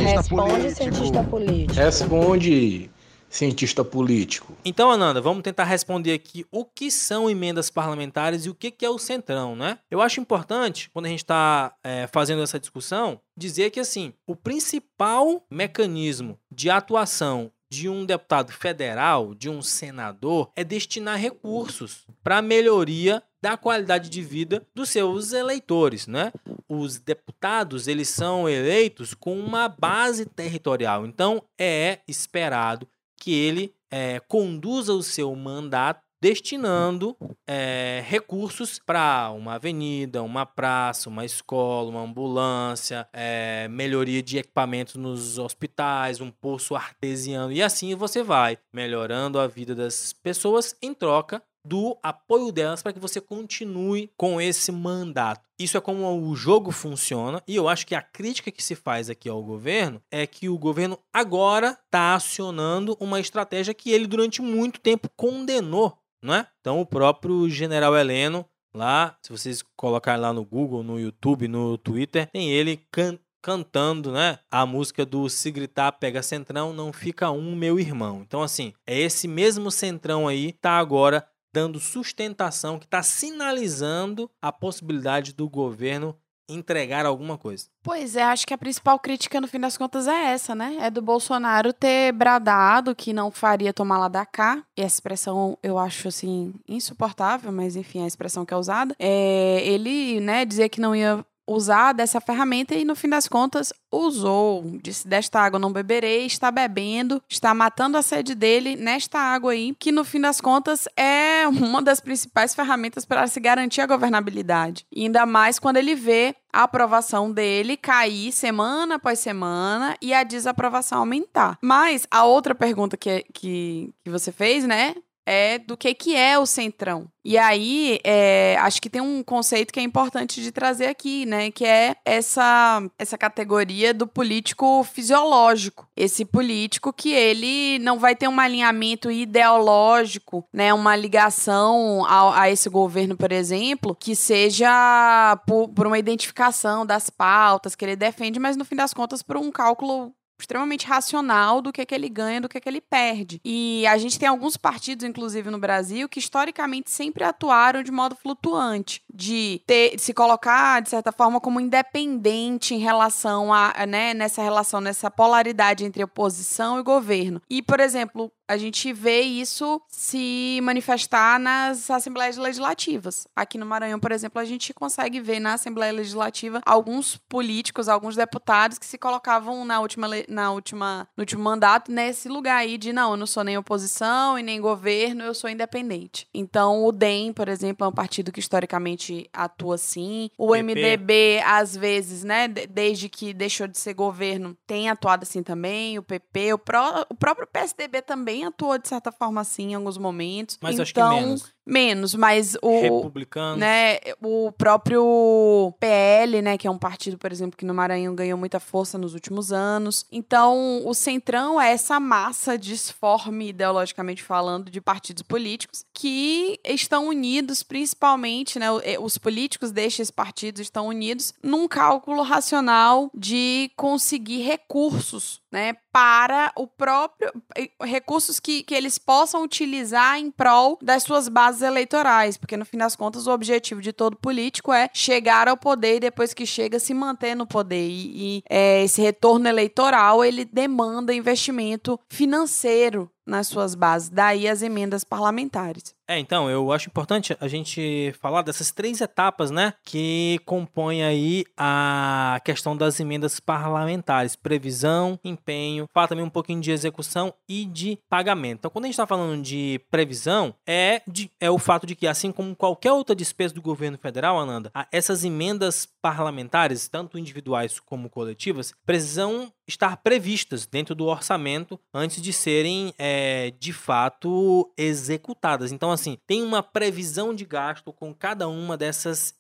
Responde, 0.05 0.75
cientista 0.75 1.25
político. 1.25 1.75
Responde, 1.75 2.91
cientista 3.29 3.85
político. 3.85 4.57
Então, 4.65 4.91
Ananda, 4.91 5.21
vamos 5.21 5.43
tentar 5.43 5.65
responder 5.65 6.13
aqui 6.13 6.47
o 6.53 6.65
que 6.65 6.91
são 6.91 7.29
emendas 7.29 7.69
parlamentares 7.69 8.47
e 8.47 8.51
o 8.51 8.55
que 8.55 8.73
é 8.85 8.89
o 8.89 8.99
centrão, 8.99 9.57
né? 9.57 9.79
Eu 9.91 10.01
acho 10.01 10.21
importante, 10.21 10.89
quando 10.93 11.07
a 11.07 11.09
gente 11.09 11.25
está 11.25 11.75
é, 11.83 12.07
fazendo 12.13 12.43
essa 12.43 12.61
discussão, 12.61 13.21
dizer 13.37 13.71
que, 13.71 13.81
assim, 13.81 14.13
o 14.27 14.37
principal 14.37 15.45
mecanismo 15.51 16.39
de 16.49 16.71
atuação 16.71 17.51
de 17.75 17.89
um 17.89 18.05
deputado 18.07 18.53
federal, 18.53 19.35
de 19.35 19.51
um 19.51 19.61
senador, 19.61 20.51
é 20.55 20.63
destinar 20.63 21.19
recursos 21.19 22.07
para 22.23 22.39
a 22.39 22.43
melhoria 22.43 23.23
da 23.43 23.57
qualidade 23.57 24.09
de 24.09 24.23
vida 24.23 24.67
dos 24.75 24.89
seus 24.89 25.33
eleitores, 25.33 26.07
né? 26.07 26.33
Os 26.69 26.99
deputados, 26.99 27.89
eles 27.89 28.09
são 28.09 28.49
eleitos 28.49 29.13
com 29.13 29.39
uma 29.39 29.69
base 29.69 30.25
territorial. 30.25 31.05
Então, 31.05 31.43
é 31.59 31.99
esperado 32.09 32.89
que 33.19 33.35
ele 33.35 33.75
é, 33.91 34.21
conduza 34.21 34.93
o 34.93 35.03
seu 35.03 35.35
mandato 35.35 36.04
destinando 36.25 37.15
é, 37.47 38.03
recursos 38.07 38.79
para 38.79 39.31
uma 39.31 39.57
avenida, 39.57 40.23
uma 40.23 40.47
praça, 40.47 41.11
uma 41.11 41.23
escola, 41.23 41.91
uma 41.91 42.01
ambulância, 42.01 43.07
é, 43.13 43.69
melhoria 43.69 44.23
de 44.23 44.39
equipamentos 44.39 44.95
nos 44.95 45.37
hospitais, 45.37 46.23
um 46.23 46.31
poço 46.31 46.75
artesiano 46.75 47.53
e 47.53 47.63
assim 47.63 47.95
você 47.95 48.23
vai 48.23 48.57
melhorando 48.73 49.39
a 49.39 49.47
vida 49.47 49.75
das 49.75 50.15
pessoas 50.15 50.75
em 50.81 50.95
troca 50.95 51.43
do 51.67 51.99
apoio 52.03 52.53
delas 52.53 52.83
para 52.83 52.93
que 52.93 52.99
você 52.99 53.21
continue 53.21 54.11
com 54.17 54.41
esse 54.41 54.71
mandato. 54.71 55.43
Isso 55.59 55.77
é 55.77 55.81
como 55.81 56.07
o 56.21 56.37
jogo 56.37 56.71
funciona, 56.71 57.43
e 57.47 57.57
eu 57.57 57.69
acho 57.69 57.87
que 57.87 57.95
a 57.95 58.03
crítica 58.03 58.51
que 58.51 58.63
se 58.63 58.75
faz 58.75 59.09
aqui 59.09 59.29
ao 59.29 59.43
governo 59.43 60.03
é 60.11 60.27
que 60.27 60.49
o 60.49 60.59
governo 60.59 60.99
agora 61.13 61.79
está 61.87 62.15
acionando 62.15 62.97
uma 63.01 63.21
estratégia 63.21 63.73
que 63.73 63.91
ele 63.91 64.07
durante 64.07 64.43
muito 64.43 64.81
tempo 64.81 65.09
condenou, 65.17 65.97
não 66.25 66.35
é? 66.35 66.47
Então 66.61 66.81
o 66.81 66.87
próprio 66.87 67.49
general 67.51 67.95
Heleno 67.97 68.47
lá, 68.73 69.17
se 69.23 69.31
vocês 69.31 69.63
colocarem 69.77 70.21
lá 70.21 70.33
no 70.33 70.45
Google, 70.45 70.83
no 70.83 70.99
YouTube, 70.99 71.47
no 71.47 71.77
Twitter, 71.79 72.29
tem 72.33 72.51
ele 72.51 72.85
can 72.91 73.19
cantando, 73.43 74.11
né, 74.11 74.39
a 74.51 74.65
música 74.65 75.05
do 75.05 75.29
Se 75.29 75.51
Gritar 75.51 75.93
Pega 75.93 76.23
Centrão, 76.23 76.73
não 76.73 76.95
fica 76.95 77.31
um 77.31 77.55
meu 77.55 77.79
irmão. 77.79 78.23
Então 78.27 78.43
assim, 78.43 78.73
é 78.87 78.99
esse 78.99 79.29
mesmo 79.29 79.71
Centrão 79.71 80.27
aí 80.27 80.51
tá 80.51 80.79
agora 80.79 81.29
dando 81.53 81.79
sustentação, 81.79 82.79
que 82.79 82.87
está 82.87 83.03
sinalizando 83.03 84.31
a 84.41 84.51
possibilidade 84.51 85.35
do 85.35 85.47
governo 85.47 86.19
entregar 86.49 87.07
alguma 87.07 87.39
coisa. 87.39 87.67
Pois 87.83 88.17
é, 88.17 88.23
acho 88.23 88.47
que 88.47 88.55
a 88.55 88.59
principal 88.59 88.99
crítica 88.99 89.41
no 89.41 89.49
fim 89.49 89.59
das 89.59 89.77
contas 89.77 90.07
é 90.07 90.33
essa, 90.33 90.55
né? 90.55 90.77
É 90.81 90.91
do 90.91 91.01
Bolsonaro 91.03 91.73
ter 91.73 92.13
bradado 92.13 92.95
que 92.95 93.13
não 93.13 93.31
faria 93.31 93.73
tomar 93.73 93.99
lá 93.99 94.09
da 94.09 94.27
cá. 94.27 94.63
E 94.77 94.83
essa 94.83 94.97
expressão 94.97 95.59
eu 95.63 95.79
acho 95.79 96.09
assim 96.09 96.55
insuportável, 96.69 97.51
mas 97.53 97.77
enfim, 97.77 98.01
é 98.01 98.05
a 98.05 98.09
expressão 98.09 98.45
que 98.45 98.53
é 98.53 98.57
usada. 98.57 98.95
É, 98.99 99.63
ele, 99.67 100.21
né, 100.21 100.45
dizer 100.45 100.69
que 100.69 100.81
não 100.81 100.95
ia 100.95 101.25
usar 101.47 101.93
dessa 101.93 102.21
ferramenta 102.21 102.75
e 102.75 102.85
no 102.85 102.95
fim 102.95 103.09
das 103.09 103.29
contas 103.29 103.73
usou. 103.93 104.79
Disse: 104.83 105.07
Desta 105.07 105.41
água 105.41 105.59
não 105.59 105.73
beberei, 105.73 106.27
está 106.27 106.51
bebendo, 106.51 107.23
está 107.29 107.55
matando 107.55 107.97
a 107.97 108.03
sede 108.03 108.35
dele 108.35 108.77
nesta 108.77 109.19
água 109.19 109.53
aí, 109.53 109.75
que 109.79 109.93
no 109.93 110.05
fim 110.05 110.21
das 110.21 110.41
contas 110.41 110.89
é 110.97 111.47
uma 111.49 111.83
das 111.83 112.01
principais 112.01 112.55
ferramentas 112.55 113.05
para 113.05 113.27
se 113.27 113.41
garantir 113.41 113.81
a 113.81 113.87
governabilidade. 113.87 114.87
E 114.93 115.03
ainda 115.05 115.27
mais 115.27 115.59
quando 115.59 115.77
ele 115.77 115.95
vê 115.95 116.35
a 116.53 116.63
aprovação 116.63 117.33
dele 117.33 117.77
cair 117.77 118.31
semana 118.31 118.95
após 118.95 119.19
semana 119.19 119.97
e 120.01 120.15
a 120.15 120.23
desaprovação 120.23 120.99
aumentar. 120.99 121.59
Mas 121.61 122.07
a 122.11 122.25
outra 122.25 122.55
pergunta 122.55 122.97
que, 122.97 123.25
que, 123.33 123.93
que 124.05 124.11
você 124.11 124.31
fez, 124.31 124.65
né? 124.65 124.95
É 125.27 125.59
do 125.59 125.77
que, 125.77 125.95
que 125.95 126.17
é 126.17 126.39
o 126.39 126.47
centrão. 126.47 127.09
E 127.25 127.39
aí, 127.39 127.99
é, 128.05 128.57
acho 128.61 128.83
que 128.83 128.91
tem 128.91 129.01
um 129.01 129.23
conceito 129.23 129.73
que 129.73 129.81
é 129.81 129.83
importante 129.83 130.43
de 130.43 130.53
trazer 130.53 130.87
aqui, 130.87 131.25
né? 131.25 131.51
Que 131.51 131.65
é 131.65 131.97
essa, 132.05 132.83
essa 132.99 133.17
categoria 133.17 133.95
do 133.95 134.07
político 134.07 134.85
fisiológico. 134.85 135.89
Esse 135.97 136.27
político 136.27 136.93
que 136.93 137.13
ele 137.13 137.79
não 137.79 137.99
vai 137.99 138.15
ter 138.15 138.29
um 138.29 138.39
alinhamento 138.39 139.11
ideológico, 139.11 140.47
né? 140.53 140.75
Uma 140.75 140.95
ligação 140.95 142.05
a, 142.05 142.43
a 142.43 142.51
esse 142.51 142.69
governo, 142.69 143.17
por 143.17 143.33
exemplo, 143.33 143.97
que 143.99 144.15
seja 144.15 145.41
por, 145.47 145.71
por 145.71 145.87
uma 145.87 145.99
identificação 145.99 146.85
das 146.85 147.09
pautas 147.09 147.75
que 147.75 147.87
ele 147.87 147.97
defende, 147.97 148.39
mas 148.39 148.55
no 148.55 148.67
fim 148.67 148.77
das 148.77 148.93
contas 148.93 149.23
por 149.23 149.39
um 149.39 149.51
cálculo 149.51 150.13
extremamente 150.39 150.87
racional 150.87 151.61
do 151.61 151.73
que, 151.73 151.81
é 151.81 151.85
que 151.85 151.95
ele 151.95 152.09
ganha, 152.09 152.41
do 152.41 152.49
que, 152.49 152.59
é 152.59 152.61
que 152.61 152.69
ele 152.69 152.81
perde. 152.81 153.41
E 153.45 153.87
a 153.87 153.97
gente 153.99 154.19
tem 154.19 154.29
alguns 154.29 154.57
partidos, 154.57 155.05
inclusive 155.05 155.51
no 155.51 155.59
Brasil, 155.59 156.09
que 156.09 156.19
historicamente 156.19 156.91
sempre 156.91 157.25
atuaram 157.25 157.83
de 157.83 157.91
modo 157.91 158.17
flutuante, 158.17 159.03
de 159.13 159.63
ter, 159.67 159.99
se 159.99 160.13
colocar, 160.13 160.83
de 160.83 160.91
certa 160.91 161.13
forma, 161.13 161.41
como 161.41 161.61
independente 161.61 162.75
em 162.75 162.79
relação 162.79 163.53
a, 163.53 163.87
né, 163.87 164.15
nessa 164.15 164.43
relação, 164.43 164.81
nessa 164.81 165.11
polaridade 165.11 165.85
entre 165.85 166.03
oposição 166.03 166.79
e 166.79 166.83
governo. 166.83 167.41
E, 167.49 167.63
por 167.63 167.81
exemplo, 167.81 168.31
a 168.47 168.57
gente 168.57 168.93
vê 168.93 169.23
isso 169.23 169.81
se 169.89 170.61
manifestar 170.63 171.39
nas 171.39 171.91
assembleias 171.91 172.37
legislativas. 172.37 173.27
Aqui 173.35 173.57
no 173.57 173.65
Maranhão, 173.65 173.99
por 173.99 174.13
exemplo, 174.13 174.41
a 174.41 174.45
gente 174.45 174.75
consegue 174.75 175.21
ver 175.21 175.41
na 175.41 175.55
Assembleia 175.55 175.93
Legislativa 175.93 176.61
alguns 176.67 177.17
políticos, 177.29 177.89
alguns 177.89 178.17
deputados 178.17 178.79
que 178.79 178.85
se 178.85 178.99
colocavam 178.99 179.65
na 179.65 179.81
última 179.81 180.07
na 180.29 180.53
última, 180.53 181.09
no 181.17 181.23
último 181.23 181.43
mandato 181.43 181.91
nesse 181.91 182.29
lugar 182.29 182.59
aí 182.59 182.79
de 182.79 182.93
não, 182.93 183.13
eu 183.13 183.17
não 183.17 183.27
sou 183.27 183.45
nem 183.45 183.57
oposição 183.57 184.39
e 184.39 184.43
nem 184.43 184.61
governo, 184.61 185.23
eu 185.23 185.35
sou 185.35 185.49
independente. 185.51 186.27
Então, 186.33 186.85
o 186.85 186.93
DEM, 186.93 187.33
por 187.33 187.49
exemplo, 187.49 187.85
é 187.85 187.89
um 187.89 187.93
partido 187.93 188.33
que 188.33 188.41
historicamente 188.41 189.29
atua 189.33 189.75
assim. 189.77 190.31
O 190.37 190.53
PP. 190.53 190.63
MDB, 190.63 191.43
às 191.45 191.77
vezes, 191.77 192.25
né, 192.25 192.49
desde 192.49 193.09
que 193.09 193.33
deixou 193.33 193.67
de 193.67 193.79
ser 193.79 193.95
governo, 193.95 194.57
tem 194.67 194.89
atuado 194.89 195.23
assim 195.23 195.43
também. 195.43 195.99
O 195.99 196.03
PP, 196.03 196.55
o, 196.55 196.59
pró 196.59 197.05
o 197.09 197.15
próprio 197.15 197.47
PSDB 197.47 198.03
também 198.03 198.45
atuou 198.45 198.79
de 198.79 198.89
certa 198.89 199.13
forma 199.13 199.41
assim 199.41 199.73
em 199.73 199.75
alguns 199.75 199.99
momentos. 199.99 200.59
Mas 200.61 200.75
então, 200.75 200.83
acho 200.83 200.95
que 200.95 201.01
então, 201.01 201.21
menos. 201.21 201.54
Menos, 201.67 202.15
mas 202.15 202.57
o. 202.61 202.81
Republicano. 202.81 203.57
Né, 203.57 203.99
o 204.23 204.53
próprio 204.53 205.73
PL, 205.81 206.43
né, 206.43 206.59
que 206.59 206.67
é 206.67 206.71
um 206.71 206.79
partido, 206.79 207.17
por 207.17 207.33
exemplo, 207.33 207.57
que 207.57 207.65
no 207.65 207.73
Maranhão 207.73 208.15
ganhou 208.15 208.39
muita 208.39 208.61
força 208.61 208.99
nos 208.99 209.15
últimos 209.15 209.51
anos. 209.51 210.05
Então, 210.13 210.83
o 210.85 210.93
Centrão 210.93 211.61
é 211.61 211.73
essa 211.73 211.99
massa 211.99 212.59
disforme, 212.59 213.49
ideologicamente 213.49 214.23
falando, 214.23 214.71
de 214.71 214.81
partidos 214.81 215.23
políticos 215.23 215.85
que 215.95 216.61
estão 216.65 217.09
unidos, 217.09 217.63
principalmente, 217.63 218.59
né, 218.59 218.67
os 219.01 219.17
políticos 219.17 219.71
destes 219.71 220.11
partidos 220.11 220.61
estão 220.61 220.89
unidos 220.89 221.33
num 221.43 221.67
cálculo 221.67 222.23
racional 222.23 223.11
de 223.15 223.71
conseguir 223.77 224.43
recursos 224.43 225.41
né, 225.55 225.77
para 225.93 226.51
o 226.57 226.67
próprio 226.67 227.31
recursos 227.81 228.41
que, 228.41 228.65
que 228.65 228.75
eles 228.75 228.99
possam 228.99 229.45
utilizar 229.45 230.19
em 230.19 230.29
prol 230.29 230.77
das 230.83 231.05
suas 231.05 231.29
bases 231.29 231.63
eleitorais, 231.63 232.37
porque 232.37 232.57
no 232.57 232.65
fim 232.65 232.77
das 232.77 232.97
contas 232.97 233.29
o 233.29 233.31
objetivo 233.31 233.81
de 233.81 233.93
todo 233.93 234.17
político 234.17 234.73
é 234.73 234.91
chegar 234.93 235.47
ao 235.47 235.57
poder 235.57 235.99
e 235.99 236.01
depois 236.01 236.35
que 236.35 236.45
chega 236.45 236.81
se 236.81 236.93
manter 236.93 237.37
no 237.37 237.47
poder. 237.47 237.89
E, 237.89 238.39
e 238.39 238.43
é, 238.51 238.83
esse 238.83 239.01
retorno 239.01 239.49
eleitoral 239.49 240.25
ele 240.25 240.45
demanda 240.45 241.15
investimento 241.15 242.01
financeiro 242.09 243.09
nas 243.27 243.47
suas 243.47 243.75
bases, 243.75 244.09
daí 244.09 244.49
as 244.49 244.63
emendas 244.63 245.05
parlamentares. 245.05 245.95
É, 246.07 246.19
então, 246.19 246.51
eu 246.51 246.71
acho 246.71 246.89
importante 246.89 247.35
a 247.41 247.49
gente 247.49 248.15
falar 248.21 248.43
dessas 248.43 248.71
três 248.71 249.01
etapas, 249.01 249.51
né, 249.51 249.73
que 249.83 250.39
compõem 250.45 251.03
aí 251.03 251.45
a 251.57 252.39
questão 252.45 252.77
das 252.77 253.01
emendas 253.01 253.41
parlamentares: 253.41 254.37
previsão, 254.37 255.19
empenho, 255.25 255.89
fala 255.95 256.09
também 256.09 256.25
um 256.25 256.31
pouquinho 256.31 256.61
de 256.61 256.71
execução 256.71 257.33
e 257.49 257.65
de 257.65 257.99
pagamento. 258.09 258.59
Então, 258.59 258.71
quando 258.71 258.85
a 258.85 258.89
gente 258.89 258.95
está 258.95 259.07
falando 259.07 259.43
de 259.43 259.81
previsão, 259.91 260.55
é, 260.67 261.01
de, 261.09 261.31
é 261.41 261.51
o 261.51 261.59
fato 261.59 261.87
de 261.87 261.95
que, 261.95 262.07
assim 262.07 262.31
como 262.31 262.55
qualquer 262.55 262.93
outra 262.93 263.15
despesa 263.15 263.55
do 263.55 263.63
governo 263.63 263.97
federal, 263.97 264.39
Ananda, 264.39 264.71
essas 264.93 265.25
emendas 265.25 265.89
parlamentares, 266.03 266.87
tanto 266.87 267.19
individuais 267.19 267.81
como 267.81 268.11
coletivas, 268.11 268.75
precisam 268.85 269.51
estar 269.67 269.97
previstas 269.99 270.67
dentro 270.67 270.95
do 270.95 271.07
orçamento 271.07 271.79
antes 271.93 272.21
de 272.21 272.33
serem 272.33 272.93
é, 272.99 273.53
de 273.59 273.73
fato 273.73 274.73
executadas. 274.77 275.73
Então, 275.73 275.91
assim, 275.91 276.19
tem 276.27 276.43
uma 276.43 276.63
previsão 276.63 277.35
de 277.35 277.45
gasto 277.45 277.93
com 277.93 278.15
cada 278.15 278.49
uma 278.49 278.77
dessas 278.77 279.35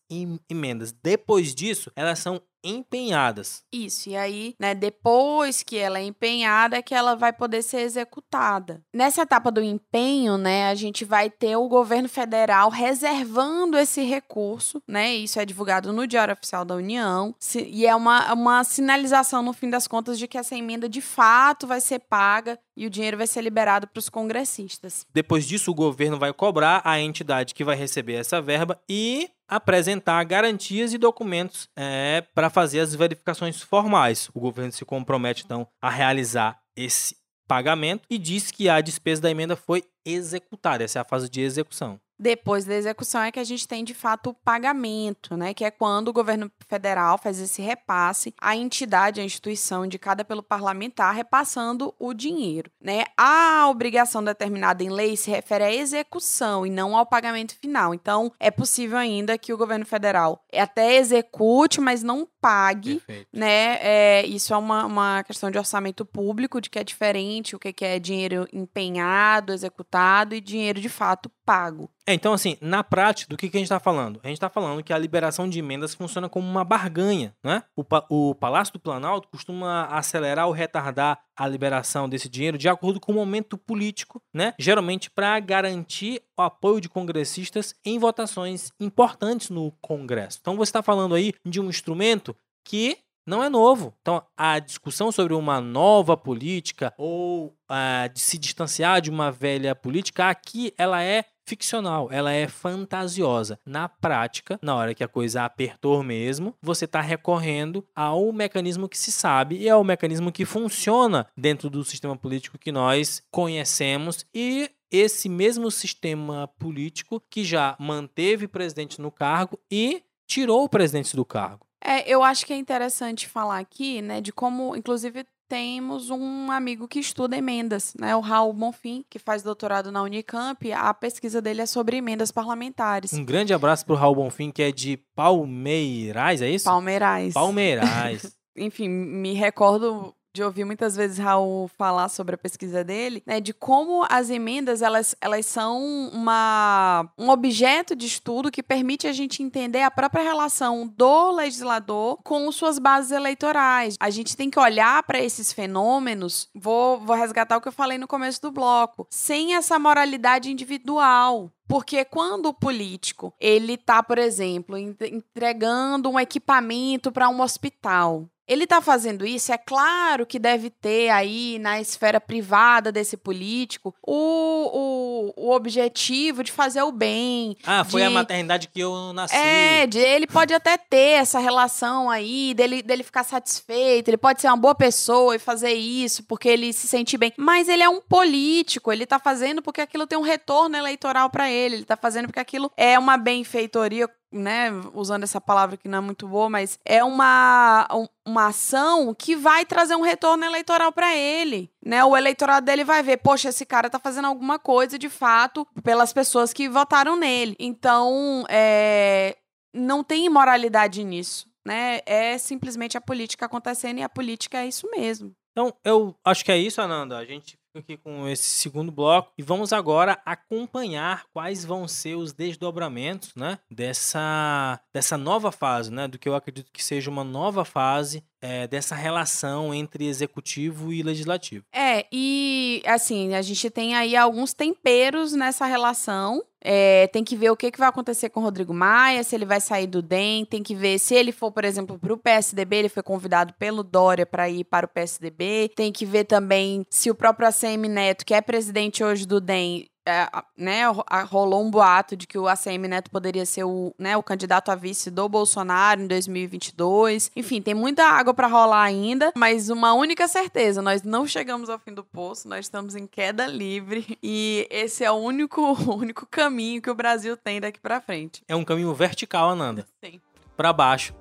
emendas. 0.48 0.92
Depois 0.92 1.54
disso, 1.54 1.90
elas 1.94 2.18
são 2.18 2.40
empenhadas. 2.64 3.62
Isso, 3.72 4.08
e 4.08 4.16
aí, 4.16 4.54
né, 4.58 4.74
depois 4.74 5.62
que 5.62 5.76
ela 5.76 5.98
é 5.98 6.02
empenhada, 6.02 6.76
é 6.76 6.82
que 6.82 6.94
ela 6.94 7.14
vai 7.14 7.32
poder 7.32 7.62
ser 7.62 7.80
executada. 7.80 8.82
Nessa 8.92 9.22
etapa 9.22 9.50
do 9.50 9.62
empenho, 9.62 10.38
né, 10.38 10.68
a 10.70 10.74
gente 10.74 11.04
vai 11.04 11.28
ter 11.28 11.56
o 11.56 11.68
governo 11.68 12.08
federal 12.08 12.70
reservando 12.70 13.76
esse 13.76 14.02
recurso, 14.02 14.82
né, 14.88 15.14
isso 15.14 15.38
é 15.38 15.44
divulgado 15.44 15.92
no 15.92 16.06
Diário 16.06 16.32
Oficial 16.32 16.64
da 16.64 16.74
União, 16.74 17.34
e 17.54 17.86
é 17.86 17.94
uma, 17.94 18.32
uma 18.32 18.64
sinalização, 18.64 19.42
no 19.42 19.52
fim 19.52 19.68
das 19.68 19.86
contas, 19.86 20.18
de 20.18 20.26
que 20.26 20.38
essa 20.38 20.56
emenda 20.56 20.88
de 20.88 21.00
fato 21.00 21.66
vai 21.66 21.80
ser 21.80 21.98
paga 21.98 22.58
e 22.76 22.86
o 22.86 22.90
dinheiro 22.90 23.16
vai 23.16 23.26
ser 23.26 23.40
liberado 23.42 23.86
para 23.86 23.98
os 23.98 24.08
congressistas. 24.08 25.06
Depois 25.12 25.46
disso, 25.46 25.70
o 25.70 25.74
governo 25.74 26.18
vai 26.18 26.32
cobrar 26.32 26.82
a 26.84 27.00
entidade 27.00 27.54
que 27.54 27.64
vai 27.64 27.76
receber 27.76 28.14
essa 28.14 28.40
verba 28.40 28.80
e 28.88 29.30
apresentar 29.48 30.24
garantias 30.24 30.92
e 30.92 30.98
documentos 30.98 31.68
é, 31.76 32.22
para 32.34 32.50
fazer 32.50 32.80
as 32.80 32.94
verificações 32.94 33.60
formais. 33.60 34.28
O 34.34 34.40
governo 34.40 34.72
se 34.72 34.84
compromete, 34.84 35.44
então, 35.44 35.66
a 35.80 35.90
realizar 35.90 36.60
esse 36.76 37.16
pagamento 37.46 38.06
e 38.08 38.18
diz 38.18 38.50
que 38.50 38.68
a 38.68 38.80
despesa 38.80 39.22
da 39.22 39.30
emenda 39.30 39.54
foi 39.54 39.84
executada. 40.04 40.84
Essa 40.84 40.98
é 40.98 41.02
a 41.02 41.04
fase 41.04 41.28
de 41.28 41.40
execução. 41.40 42.00
Depois 42.18 42.64
da 42.64 42.74
execução 42.74 43.22
é 43.22 43.32
que 43.32 43.40
a 43.40 43.44
gente 43.44 43.66
tem 43.66 43.84
de 43.84 43.94
fato 43.94 44.30
o 44.30 44.34
pagamento, 44.34 45.36
né? 45.36 45.52
Que 45.52 45.64
é 45.64 45.70
quando 45.70 46.08
o 46.08 46.12
governo 46.12 46.50
federal 46.68 47.18
faz 47.18 47.40
esse 47.40 47.60
repasse 47.60 48.34
à 48.40 48.56
entidade, 48.56 49.20
à 49.20 49.24
instituição 49.24 49.84
indicada 49.84 50.24
pelo 50.24 50.42
parlamentar, 50.42 51.14
repassando 51.14 51.94
o 51.98 52.14
dinheiro, 52.14 52.70
né? 52.80 53.04
A 53.16 53.68
obrigação 53.68 54.22
determinada 54.22 54.82
em 54.82 54.90
lei 54.90 55.16
se 55.16 55.30
refere 55.30 55.64
à 55.64 55.72
execução 55.72 56.66
e 56.66 56.70
não 56.70 56.96
ao 56.96 57.06
pagamento 57.06 57.56
final. 57.58 57.94
Então, 57.94 58.32
é 58.38 58.50
possível 58.50 58.98
ainda 58.98 59.36
que 59.36 59.52
o 59.52 59.56
governo 59.58 59.84
federal 59.84 60.44
até 60.52 60.96
execute, 60.96 61.80
mas 61.80 62.02
não 62.02 62.28
pague, 62.40 63.00
Perfeito. 63.00 63.28
né? 63.32 63.78
É, 63.80 64.26
isso 64.26 64.52
é 64.52 64.56
uma, 64.56 64.84
uma 64.84 65.24
questão 65.24 65.50
de 65.50 65.58
orçamento 65.58 66.04
público, 66.04 66.60
de 66.60 66.70
que 66.70 66.78
é 66.78 66.84
diferente 66.84 67.56
o 67.56 67.58
que 67.58 67.84
é 67.84 67.98
dinheiro 67.98 68.46
empenhado, 68.52 69.52
executado 69.52 70.34
e 70.34 70.40
dinheiro 70.40 70.80
de 70.80 70.88
fato 70.88 71.30
pago. 71.44 71.90
É, 72.06 72.14
então, 72.14 72.32
assim, 72.32 72.56
na 72.60 72.82
prática, 72.84 73.30
do 73.30 73.36
que, 73.36 73.48
que 73.48 73.56
a 73.56 73.60
gente 73.60 73.66
está 73.66 73.80
falando? 73.80 74.20
A 74.22 74.28
gente 74.28 74.36
está 74.36 74.50
falando 74.50 74.82
que 74.82 74.92
a 74.92 74.98
liberação 74.98 75.48
de 75.48 75.58
emendas 75.58 75.94
funciona 75.94 76.28
como 76.28 76.48
uma 76.48 76.64
barganha, 76.64 77.34
né? 77.42 77.62
O, 77.76 77.84
o 78.08 78.34
Palácio 78.34 78.72
do 78.74 78.80
Planalto 78.80 79.28
costuma 79.28 79.86
acelerar 79.86 80.46
ou 80.46 80.52
retardar 80.52 81.20
a 81.36 81.46
liberação 81.46 82.08
desse 82.08 82.28
dinheiro 82.28 82.58
de 82.58 82.68
acordo 82.68 83.00
com 83.00 83.12
o 83.12 83.14
momento 83.14 83.56
político, 83.56 84.22
né? 84.32 84.54
Geralmente 84.58 85.10
para 85.10 85.38
garantir 85.40 86.22
o 86.36 86.42
apoio 86.42 86.80
de 86.80 86.88
congressistas 86.88 87.74
em 87.84 87.98
votações 87.98 88.72
importantes 88.80 89.50
no 89.50 89.72
Congresso. 89.80 90.38
Então, 90.40 90.56
você 90.56 90.70
está 90.70 90.82
falando 90.82 91.14
aí 91.14 91.32
de 91.44 91.60
um 91.60 91.68
instrumento 91.68 92.36
que 92.64 92.98
não 93.26 93.42
é 93.42 93.48
novo. 93.48 93.94
Então, 94.00 94.22
a 94.36 94.58
discussão 94.58 95.10
sobre 95.10 95.34
uma 95.34 95.60
nova 95.60 96.16
política 96.16 96.92
ou 96.98 97.46
uh, 97.70 98.12
de 98.12 98.20
se 98.20 98.38
distanciar 98.38 99.00
de 99.00 99.10
uma 99.10 99.30
velha 99.30 99.74
política, 99.74 100.28
aqui 100.28 100.72
ela 100.76 101.02
é 101.02 101.24
ficcional, 101.46 102.08
ela 102.10 102.32
é 102.32 102.48
fantasiosa. 102.48 103.58
Na 103.66 103.88
prática, 103.88 104.58
na 104.62 104.74
hora 104.74 104.94
que 104.94 105.04
a 105.04 105.08
coisa 105.08 105.44
apertou 105.44 106.02
mesmo, 106.02 106.54
você 106.62 106.86
está 106.86 107.00
recorrendo 107.00 107.86
ao 107.94 108.32
mecanismo 108.32 108.88
que 108.88 108.98
se 108.98 109.12
sabe 109.12 109.58
e 109.58 109.68
ao 109.68 109.84
mecanismo 109.84 110.32
que 110.32 110.44
funciona 110.44 111.26
dentro 111.36 111.68
do 111.68 111.84
sistema 111.84 112.16
político 112.16 112.58
que 112.58 112.72
nós 112.72 113.22
conhecemos 113.30 114.24
e 114.34 114.70
esse 114.90 115.28
mesmo 115.28 115.70
sistema 115.70 116.48
político 116.58 117.20
que 117.28 117.44
já 117.44 117.76
manteve 117.78 118.46
presidente 118.46 119.00
no 119.00 119.10
cargo 119.10 119.58
e 119.70 120.02
tirou 120.26 120.64
o 120.64 120.68
presidente 120.68 121.14
do 121.16 121.24
cargo. 121.24 121.66
É, 121.84 122.08
eu 122.08 122.22
acho 122.22 122.46
que 122.46 122.52
é 122.52 122.56
interessante 122.56 123.28
falar 123.28 123.58
aqui, 123.58 124.00
né, 124.00 124.20
de 124.20 124.32
como, 124.32 124.74
inclusive, 124.74 125.26
temos 125.48 126.08
um 126.10 126.50
amigo 126.50 126.88
que 126.88 126.98
estuda 126.98 127.36
emendas, 127.36 127.92
né? 128.00 128.16
O 128.16 128.20
Raul 128.20 128.52
Bonfim, 128.52 129.04
que 129.10 129.18
faz 129.18 129.42
doutorado 129.42 129.92
na 129.92 130.02
Unicamp. 130.02 130.72
A 130.72 130.92
pesquisa 130.94 131.40
dele 131.42 131.60
é 131.60 131.66
sobre 131.66 131.98
emendas 131.98 132.32
parlamentares. 132.32 133.12
Um 133.12 133.24
grande 133.24 133.52
abraço 133.52 133.84
para 133.84 133.92
o 133.92 133.96
Raul 133.96 134.16
Bonfim, 134.16 134.50
que 134.50 134.62
é 134.62 134.72
de 134.72 134.96
Palmeirais, 135.14 136.40
é 136.40 136.48
isso? 136.48 136.64
Palmeirais. 136.64 137.34
Palmeirais. 137.34 138.36
Enfim, 138.56 138.88
me 138.88 139.34
recordo 139.34 140.14
de 140.34 140.42
ouvir 140.42 140.64
muitas 140.64 140.96
vezes 140.96 141.16
Raul 141.16 141.68
falar 141.68 142.08
sobre 142.08 142.34
a 142.34 142.38
pesquisa 142.38 142.82
dele, 142.82 143.22
né, 143.24 143.40
de 143.40 143.54
como 143.54 144.04
as 144.10 144.30
emendas 144.30 144.82
elas, 144.82 145.14
elas 145.20 145.46
são 145.46 146.10
uma, 146.12 147.08
um 147.16 147.30
objeto 147.30 147.94
de 147.94 148.06
estudo 148.06 148.50
que 148.50 148.62
permite 148.62 149.06
a 149.06 149.12
gente 149.12 149.44
entender 149.44 149.82
a 149.82 149.90
própria 149.92 150.24
relação 150.24 150.92
do 150.96 151.30
legislador 151.30 152.18
com 152.24 152.50
suas 152.50 152.80
bases 152.80 153.12
eleitorais. 153.12 153.96
A 154.00 154.10
gente 154.10 154.36
tem 154.36 154.50
que 154.50 154.58
olhar 154.58 155.04
para 155.04 155.20
esses 155.20 155.52
fenômenos, 155.52 156.48
vou, 156.52 156.98
vou 156.98 157.14
resgatar 157.14 157.56
o 157.56 157.60
que 157.60 157.68
eu 157.68 157.72
falei 157.72 157.96
no 157.96 158.08
começo 158.08 158.42
do 158.42 158.50
bloco, 158.50 159.06
sem 159.08 159.54
essa 159.54 159.78
moralidade 159.78 160.50
individual. 160.50 161.52
Porque 161.66 162.04
quando 162.04 162.46
o 162.46 162.54
político, 162.54 163.32
ele 163.40 163.76
tá, 163.76 164.02
por 164.02 164.18
exemplo, 164.18 164.76
entregando 164.76 166.10
um 166.10 166.20
equipamento 166.20 167.10
para 167.10 167.28
um 167.28 167.40
hospital, 167.40 168.28
ele 168.46 168.64
está 168.64 168.80
fazendo 168.80 169.26
isso, 169.26 169.52
é 169.52 169.58
claro 169.58 170.26
que 170.26 170.38
deve 170.38 170.68
ter 170.68 171.08
aí 171.08 171.58
na 171.58 171.80
esfera 171.80 172.20
privada 172.20 172.92
desse 172.92 173.16
político 173.16 173.94
o, 174.06 175.32
o, 175.36 175.48
o 175.48 175.50
objetivo 175.54 176.44
de 176.44 176.52
fazer 176.52 176.82
o 176.82 176.92
bem. 176.92 177.56
Ah, 177.64 177.84
foi 177.84 178.02
de, 178.02 178.06
a 178.06 178.10
maternidade 178.10 178.68
que 178.68 178.80
eu 178.80 179.14
nasci. 179.14 179.34
É, 179.34 179.86
de, 179.86 179.98
ele 179.98 180.26
pode 180.26 180.52
até 180.52 180.76
ter 180.76 181.20
essa 181.20 181.38
relação 181.38 182.10
aí, 182.10 182.52
dele, 182.52 182.82
dele 182.82 183.02
ficar 183.02 183.24
satisfeito, 183.24 184.08
ele 184.08 184.18
pode 184.18 184.42
ser 184.42 184.48
uma 184.48 184.58
boa 184.58 184.74
pessoa 184.74 185.34
e 185.34 185.38
fazer 185.38 185.72
isso 185.72 186.22
porque 186.24 186.48
ele 186.48 186.72
se 186.74 186.86
sente 186.86 187.16
bem. 187.16 187.32
Mas 187.38 187.66
ele 187.66 187.82
é 187.82 187.88
um 187.88 188.00
político, 188.00 188.92
ele 188.92 189.04
está 189.04 189.18
fazendo 189.18 189.62
porque 189.62 189.80
aquilo 189.80 190.06
tem 190.06 190.18
um 190.18 190.22
retorno 190.22 190.76
eleitoral 190.76 191.30
para 191.30 191.50
ele, 191.54 191.76
ele 191.76 191.82
está 191.82 191.96
fazendo 191.96 192.26
porque 192.26 192.40
aquilo 192.40 192.70
é 192.76 192.98
uma 192.98 193.16
benfeitoria 193.16 194.08
né, 194.34 194.70
usando 194.92 195.22
essa 195.22 195.40
palavra 195.40 195.76
que 195.76 195.88
não 195.88 195.98
é 195.98 196.00
muito 196.00 196.26
boa, 196.26 196.50
mas 196.50 196.78
é 196.84 197.04
uma, 197.04 197.86
uma 198.26 198.48
ação 198.48 199.14
que 199.14 199.36
vai 199.36 199.64
trazer 199.64 199.94
um 199.94 200.02
retorno 200.02 200.44
eleitoral 200.44 200.92
para 200.92 201.14
ele, 201.14 201.70
né? 201.84 202.04
O 202.04 202.16
eleitorado 202.16 202.66
dele 202.66 202.82
vai 202.82 203.02
ver, 203.02 203.18
poxa, 203.18 203.50
esse 203.50 203.64
cara 203.64 203.88
tá 203.88 203.98
fazendo 203.98 204.26
alguma 204.26 204.58
coisa 204.58 204.98
de 204.98 205.08
fato 205.08 205.66
pelas 205.84 206.12
pessoas 206.12 206.52
que 206.52 206.68
votaram 206.68 207.16
nele. 207.16 207.54
Então, 207.60 208.44
é, 208.48 209.36
não 209.72 210.02
tem 210.02 210.26
imoralidade 210.26 211.04
nisso, 211.04 211.48
né? 211.64 212.00
É 212.04 212.36
simplesmente 212.36 212.98
a 212.98 213.00
política 213.00 213.46
acontecendo 213.46 213.98
e 213.98 214.02
a 214.02 214.08
política 214.08 214.58
é 214.58 214.66
isso 214.66 214.90
mesmo. 214.90 215.32
Então, 215.52 215.72
eu 215.84 216.16
acho 216.24 216.44
que 216.44 216.50
é 216.50 216.58
isso, 216.58 216.82
Ananda. 216.82 217.16
A 217.16 217.24
gente 217.24 217.56
aqui 217.78 217.96
com 217.96 218.28
esse 218.28 218.44
segundo 218.44 218.92
bloco. 218.92 219.32
E 219.36 219.42
vamos 219.42 219.72
agora 219.72 220.20
acompanhar 220.24 221.24
quais 221.32 221.64
vão 221.64 221.88
ser 221.88 222.14
os 222.16 222.32
desdobramentos, 222.32 223.34
né, 223.34 223.58
dessa 223.70 224.80
dessa 224.92 225.18
nova 225.18 225.50
fase, 225.50 225.92
né, 225.92 226.06
do 226.06 226.18
que 226.18 226.28
eu 226.28 226.34
acredito 226.34 226.70
que 226.72 226.84
seja 226.84 227.10
uma 227.10 227.24
nova 227.24 227.64
fase 227.64 228.24
é, 228.44 228.66
dessa 228.66 228.94
relação 228.94 229.72
entre 229.72 230.06
executivo 230.06 230.92
e 230.92 231.02
legislativo. 231.02 231.64
É, 231.72 232.04
e 232.12 232.82
assim, 232.84 233.34
a 233.34 233.40
gente 233.40 233.70
tem 233.70 233.94
aí 233.94 234.14
alguns 234.14 234.52
temperos 234.52 235.32
nessa 235.32 235.64
relação. 235.64 236.44
É, 236.60 237.06
tem 237.06 237.24
que 237.24 237.36
ver 237.36 237.50
o 237.50 237.56
que, 237.56 237.70
que 237.70 237.78
vai 237.78 237.88
acontecer 237.88 238.28
com 238.28 238.40
o 238.40 238.42
Rodrigo 238.42 238.72
Maia, 238.72 239.22
se 239.22 239.34
ele 239.34 239.44
vai 239.44 239.60
sair 239.60 239.86
do 239.86 240.00
DEM, 240.00 240.46
tem 240.46 240.62
que 240.62 240.74
ver 240.74 240.98
se 240.98 241.14
ele 241.14 241.30
for, 241.30 241.52
por 241.52 241.62
exemplo, 241.62 241.98
para 241.98 242.12
o 242.12 242.18
PSDB, 242.18 242.76
ele 242.76 242.88
foi 242.88 243.02
convidado 243.02 243.52
pelo 243.54 243.82
Dória 243.82 244.24
para 244.24 244.48
ir 244.48 244.64
para 244.64 244.86
o 244.86 244.88
PSDB. 244.88 245.70
Tem 245.74 245.92
que 245.92 246.06
ver 246.06 246.24
também 246.24 246.86
se 246.90 247.10
o 247.10 247.14
próprio 247.14 247.48
ACM 247.48 247.88
Neto, 247.88 248.24
que 248.24 248.34
é 248.34 248.40
presidente 248.40 249.04
hoje 249.04 249.26
do 249.26 249.40
DEM, 249.40 249.86
é, 250.06 250.28
né, 250.56 250.82
rolou 251.26 251.64
um 251.64 251.70
boato 251.70 252.16
de 252.16 252.26
que 252.26 252.38
o 252.38 252.46
ACM 252.46 252.88
Neto 252.88 253.10
poderia 253.10 253.46
ser 253.46 253.64
o, 253.64 253.94
né, 253.98 254.16
o 254.16 254.22
candidato 254.22 254.70
a 254.70 254.74
vice 254.74 255.10
do 255.10 255.28
Bolsonaro 255.28 256.02
em 256.02 256.06
2022. 256.06 257.30
Enfim, 257.34 257.62
tem 257.62 257.74
muita 257.74 258.04
água 258.04 258.34
para 258.34 258.46
rolar 258.46 258.82
ainda, 258.82 259.32
mas 259.34 259.70
uma 259.70 259.94
única 259.94 260.28
certeza, 260.28 260.82
nós 260.82 261.02
não 261.02 261.26
chegamos 261.26 261.70
ao 261.70 261.78
fim 261.78 261.92
do 261.92 262.04
poço, 262.04 262.48
nós 262.48 262.66
estamos 262.66 262.94
em 262.94 263.06
queda 263.06 263.46
livre 263.46 264.18
e 264.22 264.66
esse 264.70 265.04
é 265.04 265.10
o 265.10 265.14
único, 265.14 265.60
o 265.88 265.96
único 265.96 266.26
caminho 266.26 266.82
que 266.82 266.90
o 266.90 266.94
Brasil 266.94 267.36
tem 267.36 267.60
daqui 267.60 267.80
para 267.80 268.00
frente. 268.00 268.42
É 268.46 268.54
um 268.54 268.64
caminho 268.64 268.92
vertical, 268.94 269.50
Ananda. 269.50 269.86
Sim. 270.02 270.20
Para 270.56 270.72
baixo. 270.72 271.14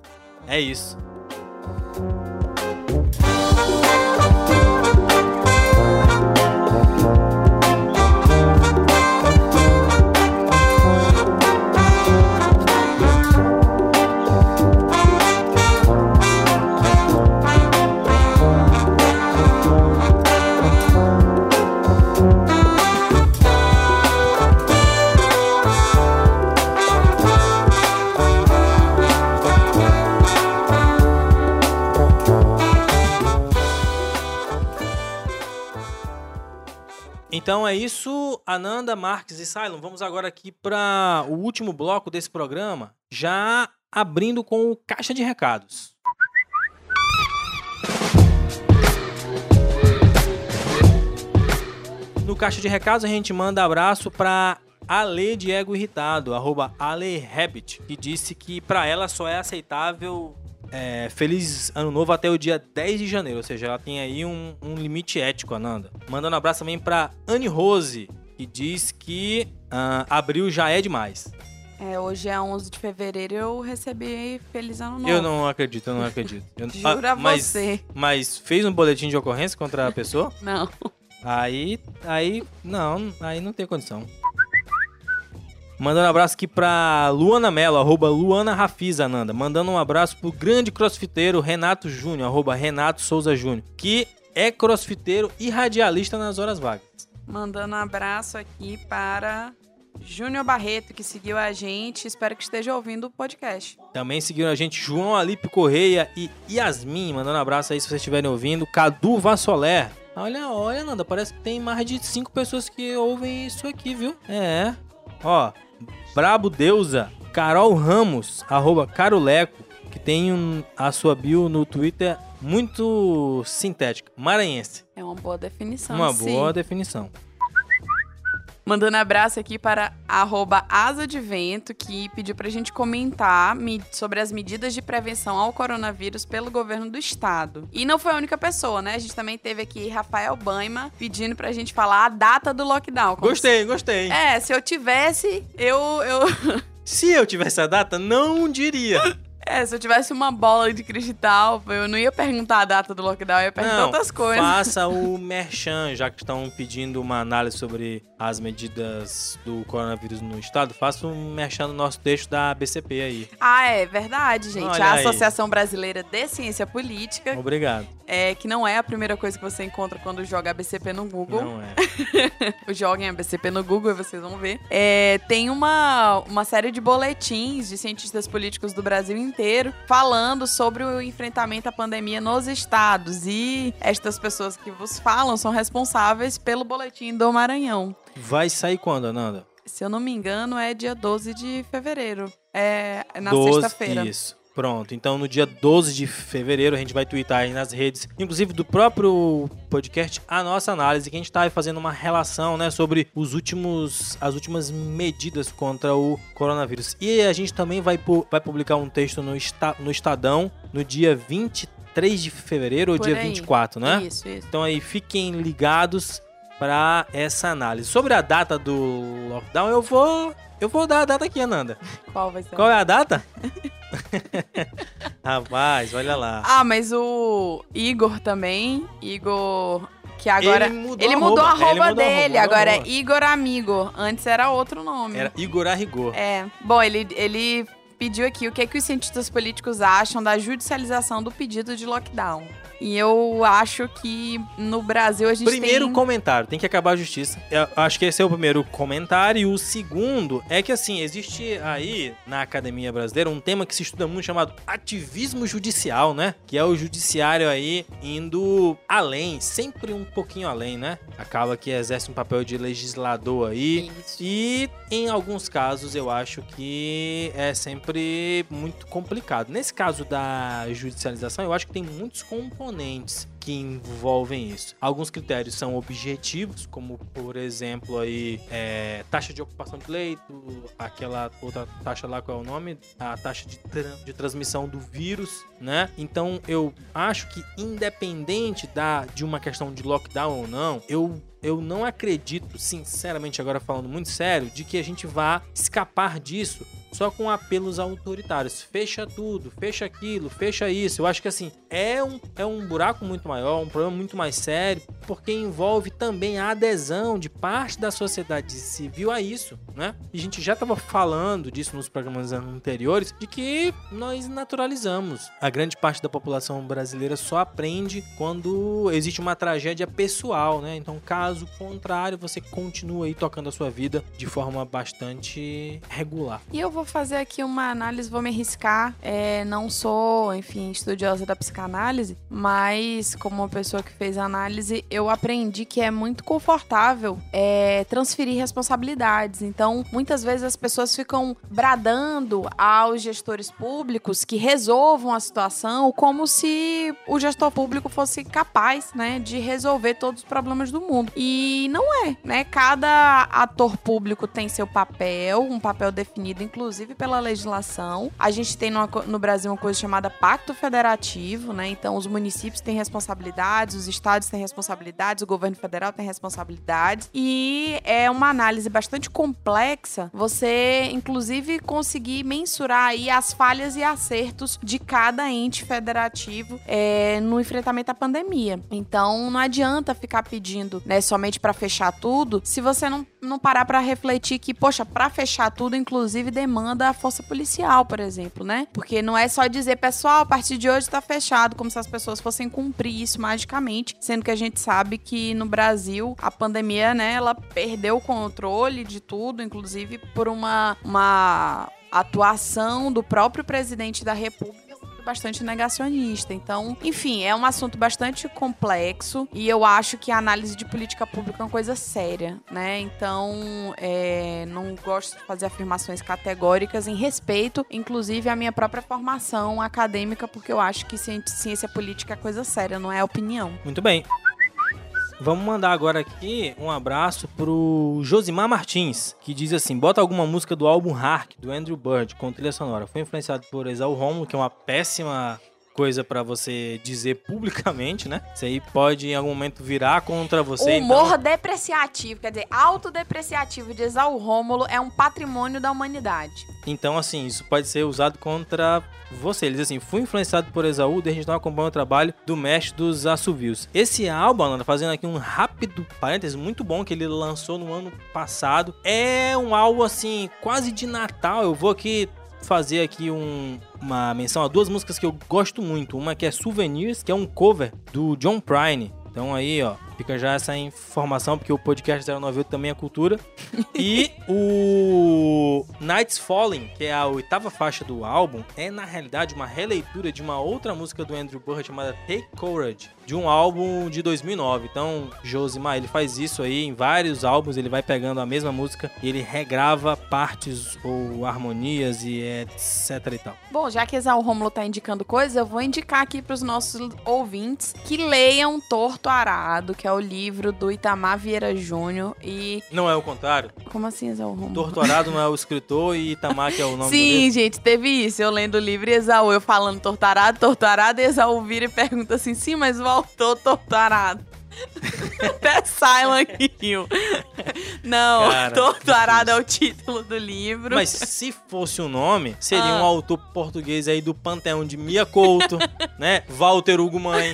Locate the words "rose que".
67.48-68.46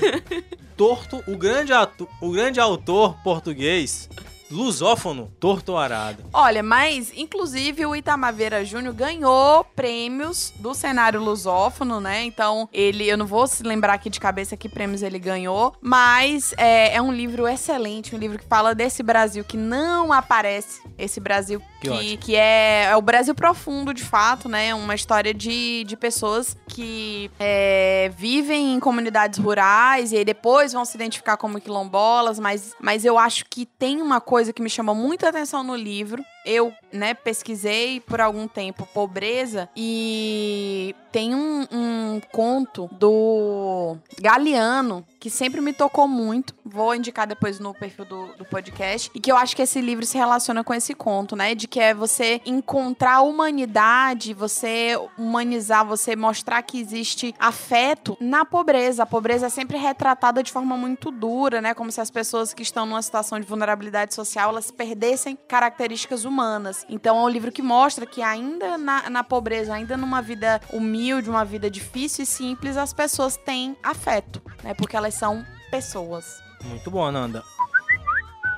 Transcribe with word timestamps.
Torto, 0.77 1.21
o 1.27 1.35
grande, 1.37 1.73
atu- 1.73 2.07
o 2.21 2.31
grande 2.31 2.57
autor 2.59 3.15
português, 3.21 4.09
lusófono, 4.51 5.31
Torto 5.39 5.75
Arado. 5.75 6.23
Olha, 6.33 6.63
mas 6.63 7.11
inclusive 7.15 7.85
o 7.85 7.95
Itamar 7.95 8.33
Vieira 8.33 8.65
Júnior 8.65 8.93
ganhou 8.93 9.63
prêmios 9.75 10.53
do 10.57 10.73
cenário 10.73 11.21
lusófono, 11.21 11.99
né? 11.99 12.23
Então, 12.23 12.67
ele, 12.73 13.07
eu 13.07 13.17
não 13.17 13.25
vou 13.25 13.47
se 13.47 13.63
lembrar 13.63 13.93
aqui 13.93 14.09
de 14.09 14.19
cabeça 14.19 14.57
que 14.57 14.69
prêmios 14.69 15.03
ele 15.03 15.19
ganhou, 15.19 15.75
mas 15.81 16.53
é, 16.57 16.95
é 16.95 17.01
um 17.01 17.11
livro 17.11 17.47
excelente, 17.47 18.15
um 18.15 18.19
livro 18.19 18.39
que 18.39 18.45
fala 18.45 18.73
desse 18.73 19.03
Brasil 19.03 19.43
que 19.43 19.57
não 19.57 20.11
aparece, 20.11 20.81
esse 20.97 21.19
Brasil 21.19 21.61
Que 21.81 21.89
que, 21.89 22.17
que 22.17 22.35
é, 22.35 22.85
é 22.85 22.95
o 22.95 23.01
Brasil 23.01 23.33
profundo, 23.35 23.93
de 23.93 24.03
fato, 24.03 24.49
né? 24.49 24.73
Uma 24.73 24.95
história 24.95 25.33
de, 25.33 25.83
de 25.85 25.95
pessoas 25.95 26.57
que 26.67 27.31
é, 27.39 28.11
vivem 28.17 28.73
em 28.73 28.79
comunidades 28.79 29.39
rurais 29.39 30.11
e 30.11 30.17
aí 30.17 30.25
depois 30.25 30.73
vão 30.73 30.83
se 30.85 30.95
identificar 30.95 31.37
como 31.37 31.59
quilombolas, 31.59 32.39
mas, 32.39 32.75
mas 32.79 33.05
eu 33.05 33.17
acho 33.17 33.45
que 33.49 33.65
tem 33.65 34.01
uma 34.01 34.19
coisa 34.19 34.38
que 34.47 34.61
me 34.61 34.69
chamou 34.69 34.95
muita 34.95 35.29
atenção 35.29 35.63
no 35.63 35.75
livro. 35.75 36.23
Eu, 36.45 36.73
né, 36.91 37.13
pesquisei 37.13 37.99
por 37.99 38.21
algum 38.21 38.47
tempo 38.47 38.87
pobreza 38.93 39.69
e 39.75 40.95
tem 41.11 41.35
um, 41.35 41.67
um 41.71 42.21
conto 42.31 42.89
do 42.91 43.97
Galeano 44.19 45.05
que 45.19 45.29
sempre 45.29 45.59
me 45.59 45.73
tocou 45.73 46.07
muito. 46.07 46.55
Vou 46.63 46.95
indicar 46.95 47.27
depois 47.27 47.59
no 47.59 47.73
perfil 47.73 48.05
do, 48.05 48.27
do 48.37 48.45
podcast. 48.45 49.11
E 49.13 49.19
que 49.19 49.31
eu 49.31 49.35
acho 49.35 49.55
que 49.55 49.61
esse 49.61 49.81
livro 49.81 50.05
se 50.05 50.17
relaciona 50.17 50.63
com 50.63 50.73
esse 50.73 50.93
conto, 50.93 51.35
né? 51.35 51.53
De 51.53 51.67
que 51.67 51.79
é 51.79 51.93
você 51.93 52.41
encontrar 52.45 53.15
a 53.15 53.21
humanidade, 53.21 54.33
você 54.33 54.97
humanizar, 55.17 55.85
você 55.85 56.15
mostrar 56.15 56.61
que 56.61 56.79
existe 56.79 57.35
afeto 57.37 58.17
na 58.21 58.45
pobreza. 58.45 59.03
A 59.03 59.05
pobreza 59.05 59.47
é 59.47 59.49
sempre 59.49 59.77
retratada 59.77 60.41
de 60.41 60.51
forma 60.51 60.77
muito 60.77 61.11
dura, 61.11 61.59
né? 61.59 61.73
Como 61.73 61.91
se 61.91 61.99
as 61.99 62.09
pessoas 62.09 62.53
que 62.53 62.63
estão 62.63 62.85
numa 62.85 63.01
situação 63.01 63.39
de 63.39 63.45
vulnerabilidade 63.45 64.13
social, 64.13 64.51
elas 64.51 64.71
perdessem 64.71 65.37
características 65.47 66.23
humanas. 66.29 66.85
Então 66.89 67.17
é 67.17 67.21
um 67.23 67.29
livro 67.29 67.51
que 67.51 67.61
mostra 67.61 68.05
que 68.05 68.21
ainda 68.21 68.77
na, 68.77 69.09
na 69.09 69.23
pobreza, 69.23 69.73
ainda 69.73 69.97
numa 69.97 70.21
vida 70.21 70.61
humilde, 70.71 71.29
uma 71.29 71.43
vida 71.43 71.69
difícil 71.69 72.23
e 72.23 72.27
simples, 72.27 72.77
as 72.77 72.93
pessoas 72.93 73.35
têm 73.35 73.75
afeto, 73.83 74.41
né? 74.63 74.73
Porque 74.73 74.95
elas 74.95 75.13
são 75.13 75.45
pessoas. 75.71 76.41
Muito 76.63 76.89
bom, 76.89 77.09
Nanda. 77.11 77.43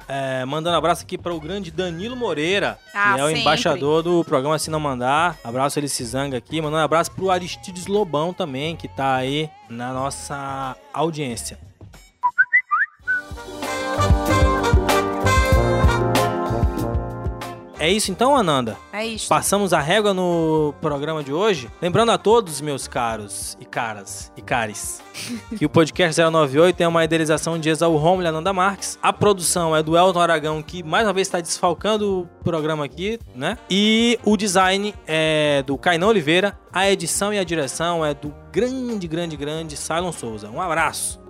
É, 0.07 0.43
mandando 0.43 0.75
abraço 0.75 1.03
aqui 1.03 1.17
para 1.17 1.33
o 1.33 1.39
grande 1.39 1.71
Danilo 1.71 2.17
Moreira, 2.17 2.77
Ah, 2.93 3.13
que 3.13 3.19
é 3.21 3.23
o 3.23 3.27
sempre. 3.27 3.41
embaixador 3.41 4.03
do 4.03 4.25
programa 4.25 4.59
Se 4.59 4.69
Não 4.69 4.79
Mandar. 4.79 5.37
Abraço 5.41 5.79
ele 5.79 5.87
se 5.87 6.03
zanga 6.03 6.35
aqui. 6.37 6.61
Mandando 6.61 6.83
abraço 6.83 7.11
pro 7.11 7.31
Aristides 7.31 7.87
Lobão 7.87 8.33
também, 8.33 8.75
que 8.75 8.89
tá 8.89 9.15
aí 9.15 9.49
na 9.69 9.93
nossa 9.93 10.75
audiência. 10.93 11.57
É 17.81 17.89
isso 17.89 18.11
então, 18.11 18.37
Ananda? 18.37 18.77
É 18.93 19.03
isso. 19.03 19.27
Passamos 19.27 19.73
a 19.73 19.79
régua 19.79 20.13
no 20.13 20.71
programa 20.79 21.23
de 21.23 21.33
hoje. 21.33 21.67
Lembrando 21.81 22.11
a 22.11 22.17
todos, 22.19 22.61
meus 22.61 22.87
caros 22.87 23.57
e 23.59 23.65
caras 23.65 24.31
e 24.37 24.41
cares, 24.41 25.01
que 25.57 25.65
o 25.65 25.69
podcast 25.69 26.21
098 26.21 26.79
é 26.79 26.87
uma 26.87 27.03
idealização 27.03 27.57
de 27.57 27.69
Exaú 27.69 27.97
Romulo 27.97 28.21
e 28.21 28.27
Ananda 28.27 28.53
Marques. 28.53 28.99
A 29.01 29.11
produção 29.11 29.75
é 29.75 29.81
do 29.81 29.97
Elton 29.97 30.19
Aragão, 30.19 30.61
que 30.61 30.83
mais 30.83 31.07
uma 31.07 31.13
vez 31.13 31.27
está 31.27 31.41
desfalcando 31.41 32.21
o 32.21 32.43
programa 32.43 32.85
aqui, 32.85 33.17
né? 33.33 33.57
E 33.67 34.19
o 34.23 34.37
design 34.37 34.93
é 35.07 35.63
do 35.65 35.75
Cainão 35.75 36.09
Oliveira. 36.09 36.55
A 36.71 36.87
edição 36.87 37.33
e 37.33 37.39
a 37.39 37.43
direção 37.43 38.05
é 38.05 38.13
do 38.13 38.31
grande, 38.51 39.07
grande, 39.07 39.35
grande 39.35 39.75
Silon 39.75 40.11
Souza. 40.11 40.51
Um 40.51 40.61
abraço. 40.61 41.20